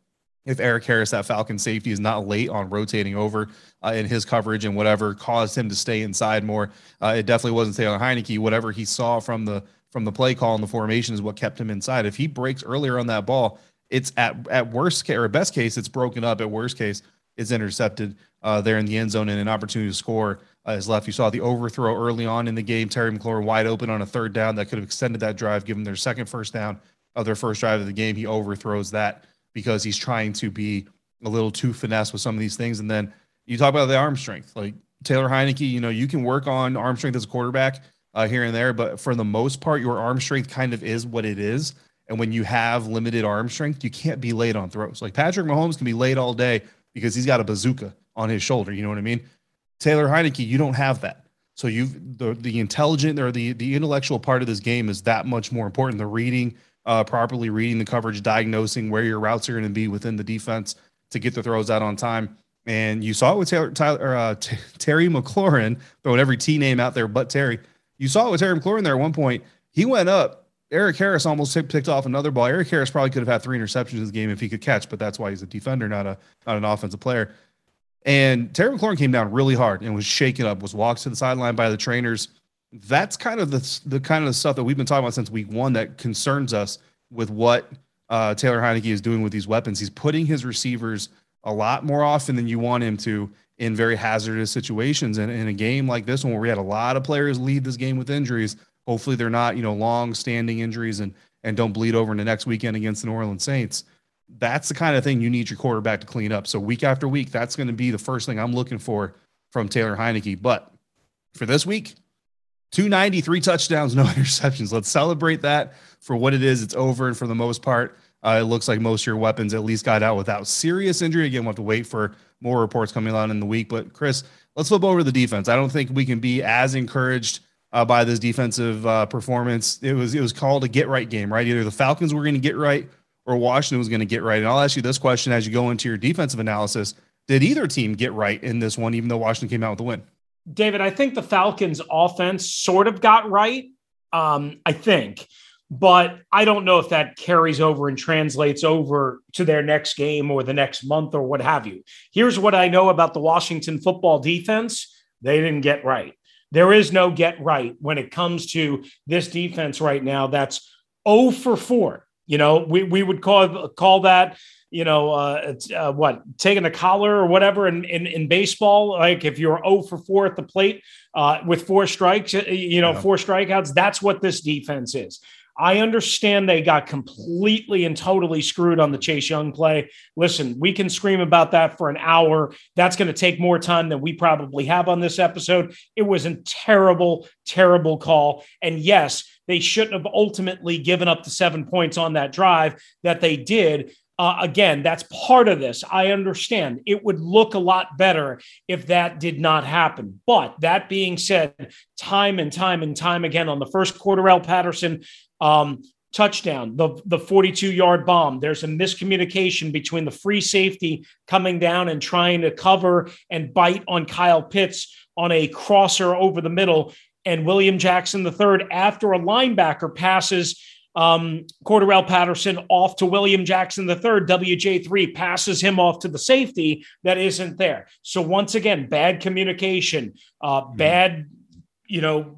if 0.48 0.60
Erik 0.60 0.84
Harris, 0.84 1.10
that 1.10 1.26
Falcon 1.26 1.58
safety, 1.58 1.92
is 1.92 2.00
not 2.00 2.26
late 2.26 2.48
on 2.48 2.70
rotating 2.70 3.14
over 3.14 3.48
uh, 3.84 3.92
in 3.94 4.06
his 4.06 4.24
coverage 4.24 4.64
and 4.64 4.74
whatever 4.74 5.14
caused 5.14 5.56
him 5.56 5.68
to 5.68 5.76
stay 5.76 6.00
inside 6.00 6.42
more, 6.42 6.70
uh, 7.02 7.14
it 7.18 7.26
definitely 7.26 7.52
wasn't 7.52 7.76
Taylor 7.76 7.98
Heinicke. 7.98 8.38
Whatever 8.38 8.72
he 8.72 8.86
saw 8.86 9.20
from 9.20 9.44
the 9.44 9.62
from 9.90 10.04
the 10.04 10.12
play 10.12 10.34
call 10.34 10.54
and 10.54 10.62
the 10.62 10.68
formation 10.68 11.14
is 11.14 11.20
what 11.20 11.36
kept 11.36 11.60
him 11.60 11.70
inside. 11.70 12.06
If 12.06 12.16
he 12.16 12.26
breaks 12.26 12.62
earlier 12.64 12.98
on 12.98 13.06
that 13.08 13.26
ball, 13.26 13.58
it's 13.90 14.10
at 14.16 14.48
at 14.48 14.70
worst 14.70 15.04
case 15.04 15.16
or 15.16 15.28
best 15.28 15.54
case, 15.54 15.76
it's 15.76 15.88
broken 15.88 16.24
up. 16.24 16.40
At 16.40 16.50
worst 16.50 16.78
case, 16.78 17.02
it's 17.36 17.50
intercepted 17.50 18.16
uh, 18.42 18.62
there 18.62 18.78
in 18.78 18.86
the 18.86 18.96
end 18.96 19.10
zone 19.10 19.28
and 19.28 19.38
an 19.38 19.48
opportunity 19.48 19.90
to 19.90 19.94
score 19.94 20.40
uh, 20.66 20.72
is 20.72 20.88
left. 20.88 21.06
You 21.06 21.12
saw 21.12 21.28
the 21.28 21.42
overthrow 21.42 21.94
early 21.94 22.24
on 22.24 22.48
in 22.48 22.54
the 22.54 22.62
game. 22.62 22.88
Terry 22.88 23.12
McLaurin 23.12 23.44
wide 23.44 23.66
open 23.66 23.90
on 23.90 24.00
a 24.00 24.06
third 24.06 24.32
down 24.32 24.54
that 24.56 24.66
could 24.66 24.78
have 24.78 24.86
extended 24.86 25.20
that 25.20 25.36
drive, 25.36 25.66
given 25.66 25.84
their 25.84 25.96
second 25.96 26.26
first 26.26 26.54
down 26.54 26.80
of 27.14 27.26
their 27.26 27.34
first 27.34 27.60
drive 27.60 27.80
of 27.80 27.86
the 27.86 27.92
game. 27.92 28.16
He 28.16 28.24
overthrows 28.24 28.90
that 28.92 29.24
because 29.54 29.82
he's 29.82 29.96
trying 29.96 30.32
to 30.34 30.50
be 30.50 30.86
a 31.24 31.28
little 31.28 31.50
too 31.50 31.72
finesse 31.72 32.12
with 32.12 32.22
some 32.22 32.34
of 32.34 32.40
these 32.40 32.56
things. 32.56 32.80
And 32.80 32.90
then 32.90 33.12
you 33.46 33.58
talk 33.58 33.70
about 33.70 33.86
the 33.86 33.96
arm 33.96 34.16
strength, 34.16 34.54
like 34.54 34.74
Taylor 35.04 35.28
Heinicke. 35.28 35.68
You 35.68 35.80
know, 35.80 35.88
you 35.88 36.06
can 36.06 36.22
work 36.22 36.46
on 36.46 36.76
arm 36.76 36.96
strength 36.96 37.16
as 37.16 37.24
a 37.24 37.28
quarterback 37.28 37.82
uh, 38.14 38.28
here 38.28 38.44
and 38.44 38.54
there, 38.54 38.72
but 38.72 39.00
for 39.00 39.14
the 39.14 39.24
most 39.24 39.60
part, 39.60 39.80
your 39.80 39.98
arm 39.98 40.20
strength 40.20 40.50
kind 40.50 40.72
of 40.74 40.82
is 40.82 41.06
what 41.06 41.24
it 41.24 41.38
is. 41.38 41.74
And 42.08 42.18
when 42.18 42.32
you 42.32 42.42
have 42.44 42.86
limited 42.86 43.24
arm 43.24 43.48
strength, 43.48 43.84
you 43.84 43.90
can't 43.90 44.20
be 44.20 44.32
late 44.32 44.56
on 44.56 44.70
throws. 44.70 45.02
Like 45.02 45.12
Patrick 45.12 45.46
Mahomes 45.46 45.76
can 45.76 45.84
be 45.84 45.92
late 45.92 46.16
all 46.16 46.32
day 46.32 46.62
because 46.94 47.14
he's 47.14 47.26
got 47.26 47.40
a 47.40 47.44
bazooka 47.44 47.94
on 48.16 48.28
his 48.28 48.42
shoulder. 48.42 48.72
You 48.72 48.82
know 48.82 48.88
what 48.88 48.98
I 48.98 49.02
mean? 49.02 49.20
Taylor 49.78 50.08
Heinicke, 50.08 50.46
you 50.46 50.58
don't 50.58 50.74
have 50.74 51.02
that. 51.02 51.26
So 51.54 51.66
you've 51.66 52.18
the 52.18 52.34
the 52.34 52.60
intelligent 52.60 53.18
or 53.18 53.32
the 53.32 53.52
the 53.52 53.74
intellectual 53.74 54.20
part 54.20 54.42
of 54.42 54.48
this 54.48 54.60
game 54.60 54.88
is 54.88 55.02
that 55.02 55.26
much 55.26 55.50
more 55.50 55.66
important. 55.66 55.98
The 55.98 56.06
reading, 56.06 56.54
uh, 56.88 57.04
properly 57.04 57.50
reading 57.50 57.78
the 57.78 57.84
coverage, 57.84 58.22
diagnosing 58.22 58.90
where 58.90 59.04
your 59.04 59.20
routes 59.20 59.48
are 59.48 59.52
going 59.52 59.62
to 59.62 59.70
be 59.70 59.86
within 59.86 60.16
the 60.16 60.24
defense 60.24 60.74
to 61.10 61.18
get 61.18 61.34
the 61.34 61.42
throws 61.42 61.70
out 61.70 61.82
on 61.82 61.94
time. 61.94 62.36
And 62.66 63.04
you 63.04 63.14
saw 63.14 63.34
it 63.34 63.38
with 63.38 63.48
Taylor, 63.48 63.70
Tyler, 63.70 64.16
uh, 64.16 64.34
T- 64.40 64.56
Terry 64.78 65.08
McLaurin, 65.08 65.78
throwing 66.02 66.18
every 66.18 66.38
T 66.38 66.58
name 66.58 66.80
out 66.80 66.94
there 66.94 67.06
but 67.06 67.28
Terry. 67.28 67.60
You 67.98 68.08
saw 68.08 68.28
it 68.28 68.30
with 68.32 68.40
Terry 68.40 68.58
McLaurin 68.58 68.82
there 68.82 68.94
at 68.94 69.00
one 69.00 69.12
point. 69.12 69.44
He 69.70 69.84
went 69.84 70.08
up. 70.08 70.46
Erik 70.70 70.96
Harris 70.96 71.24
almost 71.24 71.54
picked 71.68 71.88
off 71.88 72.04
another 72.04 72.30
ball. 72.30 72.46
Erik 72.46 72.68
Harris 72.68 72.90
probably 72.90 73.10
could 73.10 73.20
have 73.20 73.28
had 73.28 73.42
three 73.42 73.58
interceptions 73.58 73.94
in 73.94 74.00
this 74.00 74.10
game 74.10 74.28
if 74.28 74.38
he 74.38 74.50
could 74.50 74.60
catch, 74.60 74.88
but 74.90 74.98
that's 74.98 75.18
why 75.18 75.30
he's 75.30 75.42
a 75.42 75.46
defender, 75.46 75.88
not 75.88 76.06
a 76.06 76.18
not 76.46 76.56
an 76.58 76.64
offensive 76.64 77.00
player. 77.00 77.32
And 78.04 78.54
Terry 78.54 78.76
McLaurin 78.76 78.98
came 78.98 79.10
down 79.10 79.32
really 79.32 79.54
hard 79.54 79.82
and 79.82 79.94
was 79.94 80.04
shaken 80.04 80.46
up, 80.46 80.62
was 80.62 80.74
walked 80.74 81.02
to 81.02 81.10
the 81.10 81.16
sideline 81.16 81.54
by 81.54 81.70
the 81.70 81.76
trainers. 81.76 82.28
That's 82.72 83.16
kind 83.16 83.40
of 83.40 83.50
the, 83.50 83.80
the 83.86 84.00
kind 84.00 84.26
of 84.26 84.34
stuff 84.34 84.56
that 84.56 84.64
we've 84.64 84.76
been 84.76 84.86
talking 84.86 85.04
about 85.04 85.14
since 85.14 85.30
week 85.30 85.50
one 85.50 85.72
that 85.74 85.96
concerns 85.98 86.52
us 86.52 86.78
with 87.10 87.30
what 87.30 87.70
uh, 88.10 88.34
Taylor 88.34 88.60
Heinicke 88.60 88.86
is 88.86 89.00
doing 89.00 89.22
with 89.22 89.32
these 89.32 89.46
weapons. 89.46 89.78
He's 89.78 89.90
putting 89.90 90.26
his 90.26 90.44
receivers 90.44 91.08
a 91.44 91.52
lot 91.52 91.84
more 91.84 92.02
often 92.02 92.36
than 92.36 92.46
you 92.46 92.58
want 92.58 92.84
him 92.84 92.96
to 92.98 93.30
in 93.56 93.74
very 93.74 93.96
hazardous 93.96 94.50
situations. 94.50 95.18
And 95.18 95.30
in 95.32 95.48
a 95.48 95.52
game 95.52 95.88
like 95.88 96.04
this 96.04 96.24
one, 96.24 96.32
where 96.32 96.42
we 96.42 96.48
had 96.48 96.58
a 96.58 96.62
lot 96.62 96.96
of 96.96 97.04
players 97.04 97.38
lead 97.38 97.64
this 97.64 97.76
game 97.76 97.96
with 97.96 98.10
injuries, 98.10 98.56
hopefully 98.86 99.16
they're 99.16 99.30
not, 99.30 99.56
you 99.56 99.62
know, 99.62 99.74
long 99.74 100.14
standing 100.14 100.60
injuries 100.60 101.00
and, 101.00 101.14
and 101.44 101.56
don't 101.56 101.72
bleed 101.72 101.94
over 101.94 102.12
into 102.12 102.24
next 102.24 102.46
weekend 102.46 102.76
against 102.76 103.02
the 103.02 103.08
New 103.08 103.14
Orleans 103.14 103.42
Saints 103.42 103.84
that's 104.28 104.68
the 104.68 104.74
kind 104.74 104.96
of 104.96 105.04
thing 105.04 105.20
you 105.20 105.30
need 105.30 105.48
your 105.48 105.58
quarterback 105.58 106.00
to 106.00 106.06
clean 106.06 106.32
up. 106.32 106.46
So 106.46 106.58
week 106.58 106.84
after 106.84 107.08
week, 107.08 107.30
that's 107.30 107.56
going 107.56 107.66
to 107.68 107.72
be 107.72 107.90
the 107.90 107.98
first 107.98 108.26
thing 108.26 108.38
I'm 108.38 108.52
looking 108.52 108.78
for 108.78 109.14
from 109.52 109.68
Taylor 109.68 109.96
Heinicke. 109.96 110.40
But 110.40 110.70
for 111.34 111.46
this 111.46 111.64
week, 111.64 111.94
293 112.72 113.40
touchdowns, 113.40 113.94
no 113.94 114.04
interceptions. 114.04 114.72
Let's 114.72 114.88
celebrate 114.88 115.42
that 115.42 115.74
for 116.00 116.16
what 116.16 116.34
it 116.34 116.42
is. 116.42 116.62
It's 116.62 116.74
over. 116.74 117.08
And 117.08 117.16
for 117.16 117.26
the 117.26 117.34
most 117.34 117.62
part, 117.62 117.96
uh, 118.22 118.38
it 118.40 118.44
looks 118.44 118.68
like 118.68 118.80
most 118.80 119.02
of 119.02 119.06
your 119.06 119.16
weapons 119.16 119.54
at 119.54 119.62
least 119.62 119.84
got 119.84 120.02
out 120.02 120.16
without 120.16 120.46
serious 120.46 121.02
injury. 121.02 121.26
Again, 121.26 121.42
we'll 121.42 121.50
have 121.50 121.56
to 121.56 121.62
wait 121.62 121.86
for 121.86 122.14
more 122.40 122.60
reports 122.60 122.92
coming 122.92 123.14
out 123.14 123.30
in 123.30 123.40
the 123.40 123.46
week. 123.46 123.68
But 123.68 123.92
Chris, 123.92 124.24
let's 124.56 124.68
flip 124.68 124.84
over 124.84 125.02
the 125.02 125.12
defense. 125.12 125.48
I 125.48 125.56
don't 125.56 125.70
think 125.70 125.90
we 125.92 126.04
can 126.04 126.18
be 126.18 126.42
as 126.42 126.74
encouraged 126.74 127.40
uh, 127.72 127.84
by 127.84 128.04
this 128.04 128.18
defensive 128.18 128.86
uh, 128.86 129.06
performance. 129.06 129.78
It 129.82 129.92
was 129.92 130.14
it 130.14 130.20
was 130.20 130.32
called 130.32 130.64
a 130.64 130.68
get 130.68 130.88
right 130.88 131.08
game, 131.08 131.32
right? 131.32 131.46
Either 131.46 131.64
the 131.64 131.70
Falcons 131.70 132.12
were 132.12 132.22
going 132.22 132.34
to 132.34 132.40
get 132.40 132.56
right 132.56 132.88
or 133.26 133.36
Washington 133.36 133.78
was 133.78 133.88
going 133.88 134.00
to 134.00 134.06
get 134.06 134.22
right. 134.22 134.38
And 134.38 134.48
I'll 134.48 134.60
ask 134.60 134.74
you 134.74 134.82
this 134.82 134.98
question 134.98 135.32
as 135.32 135.46
you 135.46 135.52
go 135.52 135.70
into 135.70 135.88
your 135.88 135.98
defensive 135.98 136.40
analysis. 136.40 136.94
Did 137.26 137.42
either 137.42 137.66
team 137.66 137.92
get 137.92 138.12
right 138.14 138.42
in 138.42 138.58
this 138.58 138.78
one, 138.78 138.94
even 138.94 139.08
though 139.08 139.18
Washington 139.18 139.50
came 139.50 139.62
out 139.62 139.72
with 139.72 139.78
the 139.78 139.84
win? 139.84 140.02
David, 140.52 140.80
I 140.80 140.90
think 140.90 141.14
the 141.14 141.22
Falcons' 141.22 141.80
offense 141.90 142.50
sort 142.50 142.88
of 142.88 143.00
got 143.00 143.30
right. 143.30 143.66
Um, 144.12 144.60
I 144.64 144.72
think, 144.72 145.26
but 145.70 146.20
I 146.32 146.44
don't 146.44 146.64
know 146.64 146.78
if 146.78 146.90
that 146.90 147.16
carries 147.16 147.60
over 147.60 147.88
and 147.88 147.98
translates 147.98 148.64
over 148.64 149.20
to 149.34 149.44
their 149.44 149.62
next 149.62 149.96
game 149.96 150.30
or 150.30 150.42
the 150.42 150.54
next 150.54 150.84
month 150.84 151.14
or 151.14 151.22
what 151.22 151.42
have 151.42 151.66
you. 151.66 151.82
Here's 152.12 152.38
what 152.38 152.54
I 152.54 152.68
know 152.68 152.88
about 152.88 153.12
the 153.12 153.20
Washington 153.20 153.80
football 153.80 154.18
defense 154.18 154.94
they 155.20 155.38
didn't 155.38 155.62
get 155.62 155.84
right. 155.84 156.14
There 156.52 156.72
is 156.72 156.92
no 156.92 157.10
get 157.10 157.40
right 157.42 157.74
when 157.80 157.98
it 157.98 158.10
comes 158.10 158.52
to 158.52 158.84
this 159.06 159.28
defense 159.28 159.80
right 159.80 160.02
now. 160.02 160.28
That's 160.28 160.72
0 161.06 161.32
for 161.32 161.56
4. 161.56 162.06
You 162.26 162.38
know, 162.38 162.58
we, 162.58 162.82
we 162.84 163.02
would 163.02 163.20
call 163.20 163.68
call 163.68 164.02
that 164.02 164.38
you 164.70 164.84
know, 164.84 165.10
uh, 165.10 165.54
uh, 165.74 165.92
what 165.92 166.22
taking 166.38 166.64
a 166.64 166.70
collar 166.70 167.16
or 167.16 167.26
whatever 167.26 167.68
in, 167.68 167.84
in, 167.84 168.06
in 168.06 168.28
baseball. 168.28 168.90
Like 168.90 169.24
if 169.24 169.38
you're 169.38 169.60
0 169.64 169.82
for 169.82 169.98
4 169.98 170.26
at 170.26 170.36
the 170.36 170.42
plate 170.42 170.82
uh, 171.14 171.40
with 171.46 171.66
four 171.66 171.86
strikes, 171.86 172.32
you 172.32 172.80
know, 172.80 172.92
yeah. 172.92 173.00
four 173.00 173.16
strikeouts, 173.16 173.74
that's 173.74 174.02
what 174.02 174.20
this 174.20 174.40
defense 174.40 174.94
is. 174.94 175.20
I 175.58 175.78
understand 175.78 176.48
they 176.48 176.62
got 176.62 176.86
completely 176.86 177.84
and 177.84 177.96
totally 177.96 178.40
screwed 178.40 178.78
on 178.78 178.92
the 178.92 178.98
Chase 178.98 179.28
Young 179.28 179.50
play. 179.50 179.90
Listen, 180.16 180.56
we 180.60 180.72
can 180.72 180.88
scream 180.88 181.20
about 181.20 181.50
that 181.50 181.76
for 181.76 181.90
an 181.90 181.96
hour. 181.98 182.54
That's 182.76 182.94
going 182.94 183.08
to 183.08 183.12
take 183.12 183.40
more 183.40 183.58
time 183.58 183.88
than 183.88 184.00
we 184.00 184.12
probably 184.12 184.66
have 184.66 184.88
on 184.88 185.00
this 185.00 185.18
episode. 185.18 185.74
It 185.96 186.02
was 186.02 186.26
a 186.26 186.36
terrible, 186.36 187.26
terrible 187.44 187.98
call. 187.98 188.44
And 188.62 188.78
yes, 188.78 189.24
they 189.48 189.58
shouldn't 189.58 189.94
have 189.94 190.06
ultimately 190.06 190.78
given 190.78 191.08
up 191.08 191.24
the 191.24 191.30
seven 191.30 191.64
points 191.64 191.98
on 191.98 192.12
that 192.12 192.30
drive 192.30 192.80
that 193.02 193.20
they 193.20 193.36
did. 193.36 193.96
Uh, 194.18 194.36
again, 194.40 194.82
that's 194.82 195.04
part 195.04 195.48
of 195.48 195.60
this. 195.60 195.84
I 195.88 196.08
understand 196.08 196.80
it 196.86 197.04
would 197.04 197.20
look 197.20 197.54
a 197.54 197.58
lot 197.58 197.96
better 197.96 198.40
if 198.66 198.88
that 198.88 199.20
did 199.20 199.40
not 199.40 199.64
happen. 199.64 200.20
But 200.26 200.56
that 200.60 200.88
being 200.88 201.16
said, 201.16 201.72
time 201.96 202.40
and 202.40 202.52
time 202.52 202.82
and 202.82 202.96
time 202.96 203.24
again 203.24 203.48
on 203.48 203.60
the 203.60 203.66
first 203.66 203.96
Cordarrelle 203.96 204.44
Patterson 204.44 205.04
um, 205.40 205.82
touchdown, 206.12 206.76
the, 206.76 207.00
the 207.06 207.18
42 207.18 207.70
yard 207.70 208.04
bomb, 208.04 208.40
there's 208.40 208.64
a 208.64 208.66
miscommunication 208.66 209.70
between 209.70 210.04
the 210.04 210.10
free 210.10 210.40
safety 210.40 211.04
coming 211.28 211.60
down 211.60 211.88
and 211.88 212.02
trying 212.02 212.40
to 212.40 212.50
cover 212.50 213.10
and 213.30 213.54
bite 213.54 213.84
on 213.86 214.04
Kyle 214.04 214.42
Pitts 214.42 214.96
on 215.16 215.30
a 215.30 215.46
crosser 215.46 216.16
over 216.16 216.40
the 216.40 216.48
middle. 216.48 216.92
And 217.24 217.46
William 217.46 217.78
Jackson 217.78 218.26
III, 218.26 218.66
after 218.72 219.12
a 219.12 219.18
linebacker 219.18 219.94
passes 219.94 220.60
um, 220.94 221.46
Cordarrelle 221.64 222.06
Patterson 222.06 222.58
off 222.68 222.96
to 222.96 223.06
William 223.06 223.44
Jackson 223.44 223.88
III. 223.88 223.96
WJ3 223.96 225.14
passes 225.14 225.60
him 225.60 225.78
off 225.78 226.00
to 226.00 226.08
the 226.08 226.18
safety 226.18 226.84
that 227.04 227.18
isn't 227.18 227.58
there. 227.58 227.86
So 228.02 228.22
once 228.22 228.54
again, 228.54 228.88
bad 228.88 229.20
communication, 229.20 230.14
uh, 230.40 230.62
mm-hmm. 230.62 230.76
bad, 230.76 231.26
you 231.86 232.00
know, 232.00 232.36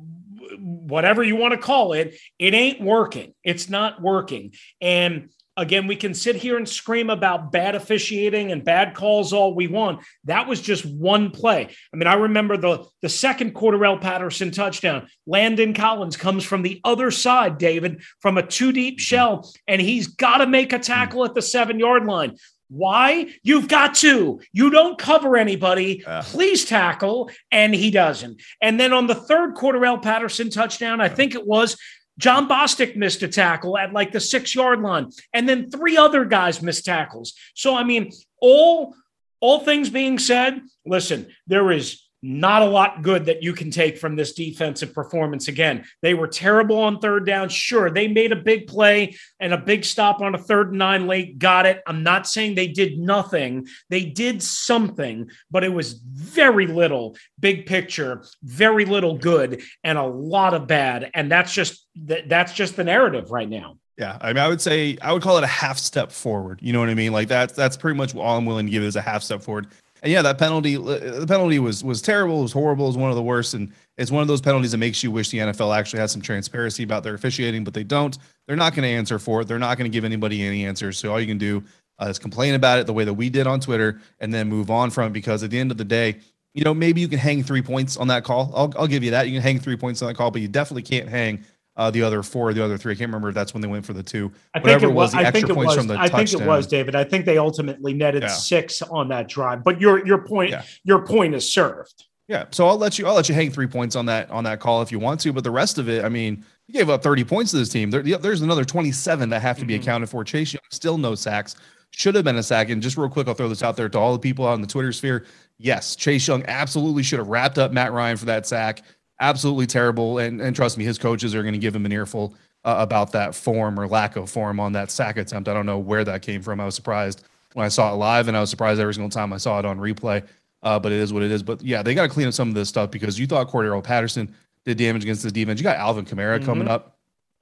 whatever 0.61 1.23
you 1.23 1.37
want 1.37 1.53
to 1.53 1.59
call 1.59 1.93
it. 1.93 2.19
It 2.39 2.55
ain't 2.55 2.81
working. 2.81 3.35
It's 3.45 3.69
not 3.69 4.03
working. 4.03 4.53
And 4.81 5.31
Again, 5.61 5.87
we 5.87 5.95
can 5.95 6.15
sit 6.15 6.37
here 6.37 6.57
and 6.57 6.67
scream 6.67 7.11
about 7.11 7.53
bad 7.53 7.75
officiating 7.75 8.51
and 8.51 8.65
bad 8.65 8.95
calls 8.95 9.35
all 9.35 9.55
we 9.55 9.67
want. 9.67 10.01
That 10.25 10.49
was 10.49 10.59
just 10.63 10.87
one 10.87 11.31
play. 11.31 11.69
I 11.93 11.97
mean, 11.97 12.07
I 12.07 12.15
remember 12.15 12.57
the, 12.57 12.87
the 13.03 13.11
second 13.11 13.55
Cordarrelle 13.55 14.01
Patterson 14.01 14.53
touchdown. 14.53 15.09
Landon 15.27 15.75
Collins 15.75 16.17
comes 16.17 16.45
from 16.45 16.63
the 16.63 16.81
other 16.83 17.11
side, 17.11 17.59
David, 17.59 18.03
from 18.21 18.39
a 18.39 18.47
two 18.47 18.73
deep 18.73 18.99
shell, 18.99 19.53
and 19.69 19.83
he's 19.83 20.07
got 20.07 20.39
to 20.39 20.47
make 20.47 20.73
a 20.73 20.79
tackle 20.79 21.27
at 21.27 21.35
the 21.35 21.43
seven 21.43 21.79
yard 21.79 22.07
line. 22.07 22.37
Why? 22.71 23.27
You've 23.43 23.69
got 23.69 23.97
to. 23.97 24.41
You 24.53 24.71
don't 24.71 24.97
cover 24.97 25.37
anybody. 25.37 26.05
Uh. 26.07 26.23
Please 26.23 26.65
tackle. 26.65 27.31
And 27.51 27.75
he 27.75 27.91
doesn't. 27.91 28.41
And 28.63 28.79
then 28.79 28.93
on 28.93 29.09
the 29.09 29.15
third 29.15 29.57
Cordarrelle 29.57 30.01
Patterson 30.01 30.51
touchdown, 30.51 31.01
I 31.01 31.09
think 31.09 31.35
it 31.35 31.47
was, 31.47 31.77
Jon 32.21 32.47
Bostic 32.47 32.97
missed 32.97 33.23
a 33.23 33.29
tackle 33.29 33.79
at 33.79 33.95
like 33.95 34.13
the 34.13 34.21
six 34.21 34.55
yard 34.55 34.81
line, 34.83 35.09
and 35.33 35.49
then 35.49 35.71
three 35.71 35.97
other 35.97 36.27
guys 36.27 36.61
missed 36.61 36.85
tackles. 36.85 37.33
So, 37.55 37.75
I 37.75 37.83
mean, 37.83 38.11
all 38.41 38.95
all 39.41 39.61
things 39.61 39.89
being 39.89 40.19
said, 40.19 40.61
listen, 40.85 41.29
there 41.47 41.73
is 41.73 42.03
not 42.23 42.63
a 42.63 42.67
lot 42.67 43.03
good 43.03 43.27
that 43.27 43.43
you 43.43 43.53
can 43.53 43.71
take 43.71 43.99
from 43.99 44.17
this 44.17 44.33
defensive 44.33 44.93
performance. 44.95 45.49
Again, 45.49 45.85
they 46.03 46.15
were 46.15 46.29
terrible 46.29 46.79
on 46.79 46.99
third 46.99 47.27
down. 47.27 47.49
Sure, 47.49 47.91
they 47.91 48.09
made 48.09 48.33
a 48.33 48.37
big 48.37 48.67
play 48.67 49.17
and 49.39 49.55
a 49.55 49.59
big 49.59 49.85
stop 49.85 50.21
on 50.21 50.35
a 50.35 50.39
third 50.39 50.69
and 50.71 50.79
nine 50.79 51.07
late. 51.07 51.39
Got 51.39 51.67
it. 51.67 51.83
I'm 51.87 52.03
not 52.03 52.27
saying 52.27 52.55
they 52.55 52.69
did 52.69 52.99
nothing. 52.99 53.67
They 53.89 54.05
did 54.05 54.43
something, 54.43 55.31
but 55.51 55.65
it 55.65 55.73
was 55.73 55.95
very 55.95 56.67
little 56.67 57.17
big 57.39 57.67
picture, 57.67 58.25
very 58.43 58.85
little 58.85 59.17
good, 59.17 59.63
and 59.83 59.99
a 59.99 60.07
lot 60.07 60.55
of 60.55 60.67
bad. 60.67 61.11
And 61.15 61.31
that's 61.31 61.53
just 61.53 61.87
that's 61.97 62.53
just 62.53 62.77
the 62.77 62.85
narrative 62.85 63.31
right 63.31 63.49
now. 63.49 63.77
Yeah, 64.01 64.17
I 64.23 64.29
mean, 64.29 64.39
I 64.39 64.49
would 64.49 64.63
say 64.63 64.97
I 65.03 65.13
would 65.13 65.23
call 65.23 65.37
it 65.37 65.45
a 65.45 65.49
half 65.49 65.77
step 65.77 66.11
forward. 66.11 66.61
You 66.63 66.73
know 66.73 66.81
what 66.81 66.89
I 66.89 66.95
mean? 66.95 67.13
Like 67.13 67.29
that's 67.29 67.53
that's 67.53 67.77
pretty 67.77 67.99
much 67.99 68.15
all 68.15 68.39
I'm 68.39 68.47
willing 68.47 68.65
to 68.65 68.73
give 68.73 68.83
is 68.83 68.97
a 68.97 69.03
half 69.03 69.23
step 69.23 69.43
forward. 69.43 69.67
And 70.03 70.13
yeah, 70.13 70.23
that 70.23 70.39
penalty, 70.39 70.77
the 70.77 71.27
penalty 71.29 71.59
was 71.59 71.85
was 71.85 72.01
terrible. 72.01 72.41
It 72.41 72.43
was 72.43 72.53
horrible. 72.53 72.87
It 72.87 72.89
was 72.89 72.97
one 72.97 73.11
of 73.11 73.17
the 73.17 73.23
worst, 73.23 73.55
and 73.55 73.73
it's 73.99 74.11
one 74.11 74.23
of 74.23 74.29
those 74.29 74.41
penalties 74.41 74.73
that 74.73 74.79
makes 74.79 75.03
you 75.03 75.11
wish 75.11 75.31
the 75.31 75.39
NFL 75.39 75.77
actually 75.77 76.01
had 76.01 76.11
some 76.11 76.23
transparency 76.23 76.83
about 76.83 77.03
their 77.03 77.15
officiating, 77.15 77.65
but 77.65 77.75
they 77.75 77.85
don't. 77.85 78.17
They're 78.47 78.57
not 78.57 78.75
going 78.75 78.85
to 78.85 78.89
answer 78.89 79.19
for 79.19 79.43
it. 79.43 79.49
They're 79.49 79.59
not 79.59 79.77
going 79.79 79.91
to 79.91 79.95
give 79.95 80.05
anybody 80.05 80.43
any 80.43 80.65
answers. 80.65 80.99
So 80.99 81.13
all 81.13 81.21
you 81.21 81.27
can 81.27 81.39
do 81.39 81.63
uh, 82.01 82.07
is 82.07 82.19
complain 82.19 82.55
about 82.55 82.79
it 82.79 82.87
the 82.87 82.93
way 82.93 83.05
that 83.05 83.15
we 83.15 83.29
did 83.29 83.47
on 83.47 83.61
Twitter, 83.61 84.01
and 84.21 84.33
then 84.33 84.49
move 84.49 84.71
on 84.71 84.91
from 84.91 85.09
it. 85.09 85.13
Because 85.13 85.43
at 85.43 85.51
the 85.51 85.59
end 85.59 85.71
of 85.71 85.77
the 85.77 85.85
day, 85.85 86.17
you 86.55 86.65
know, 86.65 86.75
maybe 86.75 87.01
you 87.01 87.09
can 87.09 87.19
hang 87.19 87.43
three 87.43 87.63
points 87.63 87.97
on 87.97 88.09
that 88.09 88.25
call. 88.25 88.53
I'll 88.55 88.73
I'll 88.79 88.89
give 88.89 89.05
you 89.05 89.11
that. 89.13 89.29
You 89.29 89.35
can 89.35 89.43
hang 89.43 89.59
three 89.59 89.77
points 89.77 90.01
on 90.03 90.09
that 90.09 90.15
call, 90.15 90.31
but 90.31 90.41
you 90.41 90.49
definitely 90.49 90.83
can't 90.83 91.09
hang 91.09 91.45
uh, 91.77 91.91
the 91.91 92.03
other 92.03 92.23
four, 92.23 92.53
the 92.53 92.65
other 92.65 92.77
three. 92.77 92.93
I 92.93 92.97
can't 92.97 93.09
remember 93.09 93.29
if 93.29 93.35
that's 93.35 93.55
when 93.55 93.61
they 93.61 93.69
went 93.69 93.87
for 93.87 93.93
the 93.93 94.03
two. 94.03 94.33
I 94.55 94.59
Whatever 94.59 94.81
think 94.81 94.91
it 94.91 94.95
was. 94.95 95.15
was 95.15 95.25
I 95.25 95.31
think 95.31 95.49
it 95.49 95.57
was. 95.57 95.79
I 95.79 96.09
touchdown. 96.09 96.27
think 96.27 96.43
it 96.43 96.47
was 96.47 96.67
David. 96.67 96.95
I 96.95 97.05
think 97.05 97.25
they 97.25 97.39
ultimately 97.39 97.95
netted 97.95 98.23
yeah. 98.23 98.29
six 98.29 98.83
on 98.83 99.09
that 99.09 99.29
drive. 99.29 99.65
But 99.65 99.81
your 99.81 100.07
your 100.07 100.19
point 100.19 100.51
yeah. 100.51 100.63
your 100.85 101.05
point 101.07 101.35
is 101.35 101.51
served. 101.51 102.05
Yeah. 102.31 102.45
So 102.53 102.69
I'll 102.69 102.79
let 102.79 102.99
you 102.99 103.07
I'll 103.07 103.15
let 103.15 103.29
you 103.29 103.35
hang 103.35 103.51
three 103.51 103.67
points 103.67 103.97
on 103.97 104.07
that 104.07 104.31
on 104.31 104.45
that 104.45 104.61
call 104.61 104.83
if 104.83 104.93
you 104.93 104.99
want 104.99 105.21
to. 105.21 105.33
But 105.33 105.43
the 105.43 105.51
rest 105.51 105.79
of 105.79 105.89
it, 105.89 106.05
I 106.05 106.09
mean, 106.09 106.45
you 106.69 106.75
gave 106.75 106.89
up 106.89 107.03
30 107.03 107.25
points 107.25 107.51
to 107.51 107.57
this 107.57 107.69
team. 107.69 107.91
There, 107.91 108.03
there's 108.03 108.43
another 108.43 108.65
27 108.65 109.31
that 109.31 109.43
have 109.43 109.59
to 109.59 109.65
be 109.65 109.75
mm-hmm. 109.75 109.83
accounted 109.83 110.11
for. 110.11 110.23
Chase 110.23 110.53
Young 110.53 110.63
still 110.71 110.97
no 110.97 111.17
sacks. 111.17 111.57
Should 111.91 112.15
have 112.15 112.23
been 112.23 112.37
a 112.37 112.43
sack. 112.43 112.71
And 112.71 112.81
just 112.81 112.97
real 112.97 113.09
quick, 113.09 113.27
I'll 113.27 113.35
throw 113.35 113.49
this 113.49 113.65
out 113.65 113.77
there 113.77 113.89
to 113.89 113.99
all 113.99 114.13
the 114.13 114.21
people 114.21 114.47
on 114.47 114.61
the 114.61 114.69
Twitter 114.69 114.93
sphere. 114.93 115.27
Yes, 115.59 115.97
Chase 115.97 116.29
Young 116.29 116.45
absolutely 116.47 117.03
should 117.03 117.19
have 117.19 117.27
wrapped 117.27 117.59
up 117.59 117.73
Matt 117.73 117.93
Ryan 117.93 118.17
for 118.17 118.27
that 118.27 118.47
sack. 118.47 118.85
Absolutely 119.21 119.67
terrible. 119.67 120.19
And 120.19 120.41
and 120.41 120.57
trust 120.57 120.79
me, 120.79 120.85
his 120.85 120.99
coaches 120.99 121.35
are 121.35 121.43
going 121.43 121.53
to 121.53 121.59
give 121.59 121.77
him 121.77 121.87
an 121.87 121.93
earful 121.93 122.35
uh, 122.65 122.77
about 122.79 123.13
that 123.13 123.35
form 123.35 123.79
or 123.79 123.87
lack 123.87 124.17
of 124.17 124.31
form 124.31 124.59
on 124.59 124.73
that 124.73 124.91
sack 124.91 125.17
attempt. 125.17 125.49
I 125.49 125.55
don't 125.55 125.67
know 125.67 125.79
where 125.79 126.05
that 126.05 126.23
came 126.23 126.43
from. 126.43 126.61
I 126.61 126.65
was 126.65 126.75
surprised 126.75 127.23
when 127.53 127.65
I 127.65 127.69
saw 127.69 127.93
it 127.93 127.97
live, 127.97 128.29
and 128.29 128.37
I 128.37 128.41
was 128.41 128.51
surprised 128.51 128.81
every 128.81 128.95
single 128.95 129.11
time 129.11 129.33
I 129.33 129.37
saw 129.37 129.59
it 129.59 129.65
on 129.65 129.79
replay. 129.79 130.27
Uh, 130.63 130.79
but 130.79 130.93
it 130.93 130.99
is 130.99 131.13
what 131.13 131.23
it 131.23 131.31
is. 131.31 131.43
But 131.43 131.63
yeah, 131.63 131.83
they 131.83 131.95
got 131.95 132.03
to 132.03 132.09
clean 132.09 132.29
up 132.29 132.35
some 132.35 132.49
of 132.49 132.55
this 132.55 132.69
stuff 132.69 132.91
because 132.91 133.19
you 133.19 133.27
thought 133.27 133.49
Cordarrelle 133.49 133.83
Patterson 133.83 134.35
did 134.65 134.77
damage 134.77 135.03
against 135.05 135.23
the 135.23 135.31
defense. 135.31 135.59
You 135.59 135.65
got 135.65 135.77
Alvin 135.77 136.05
Kamara 136.05 136.37
mm-hmm. 136.37 136.45
coming 136.45 136.69
up 136.69 136.99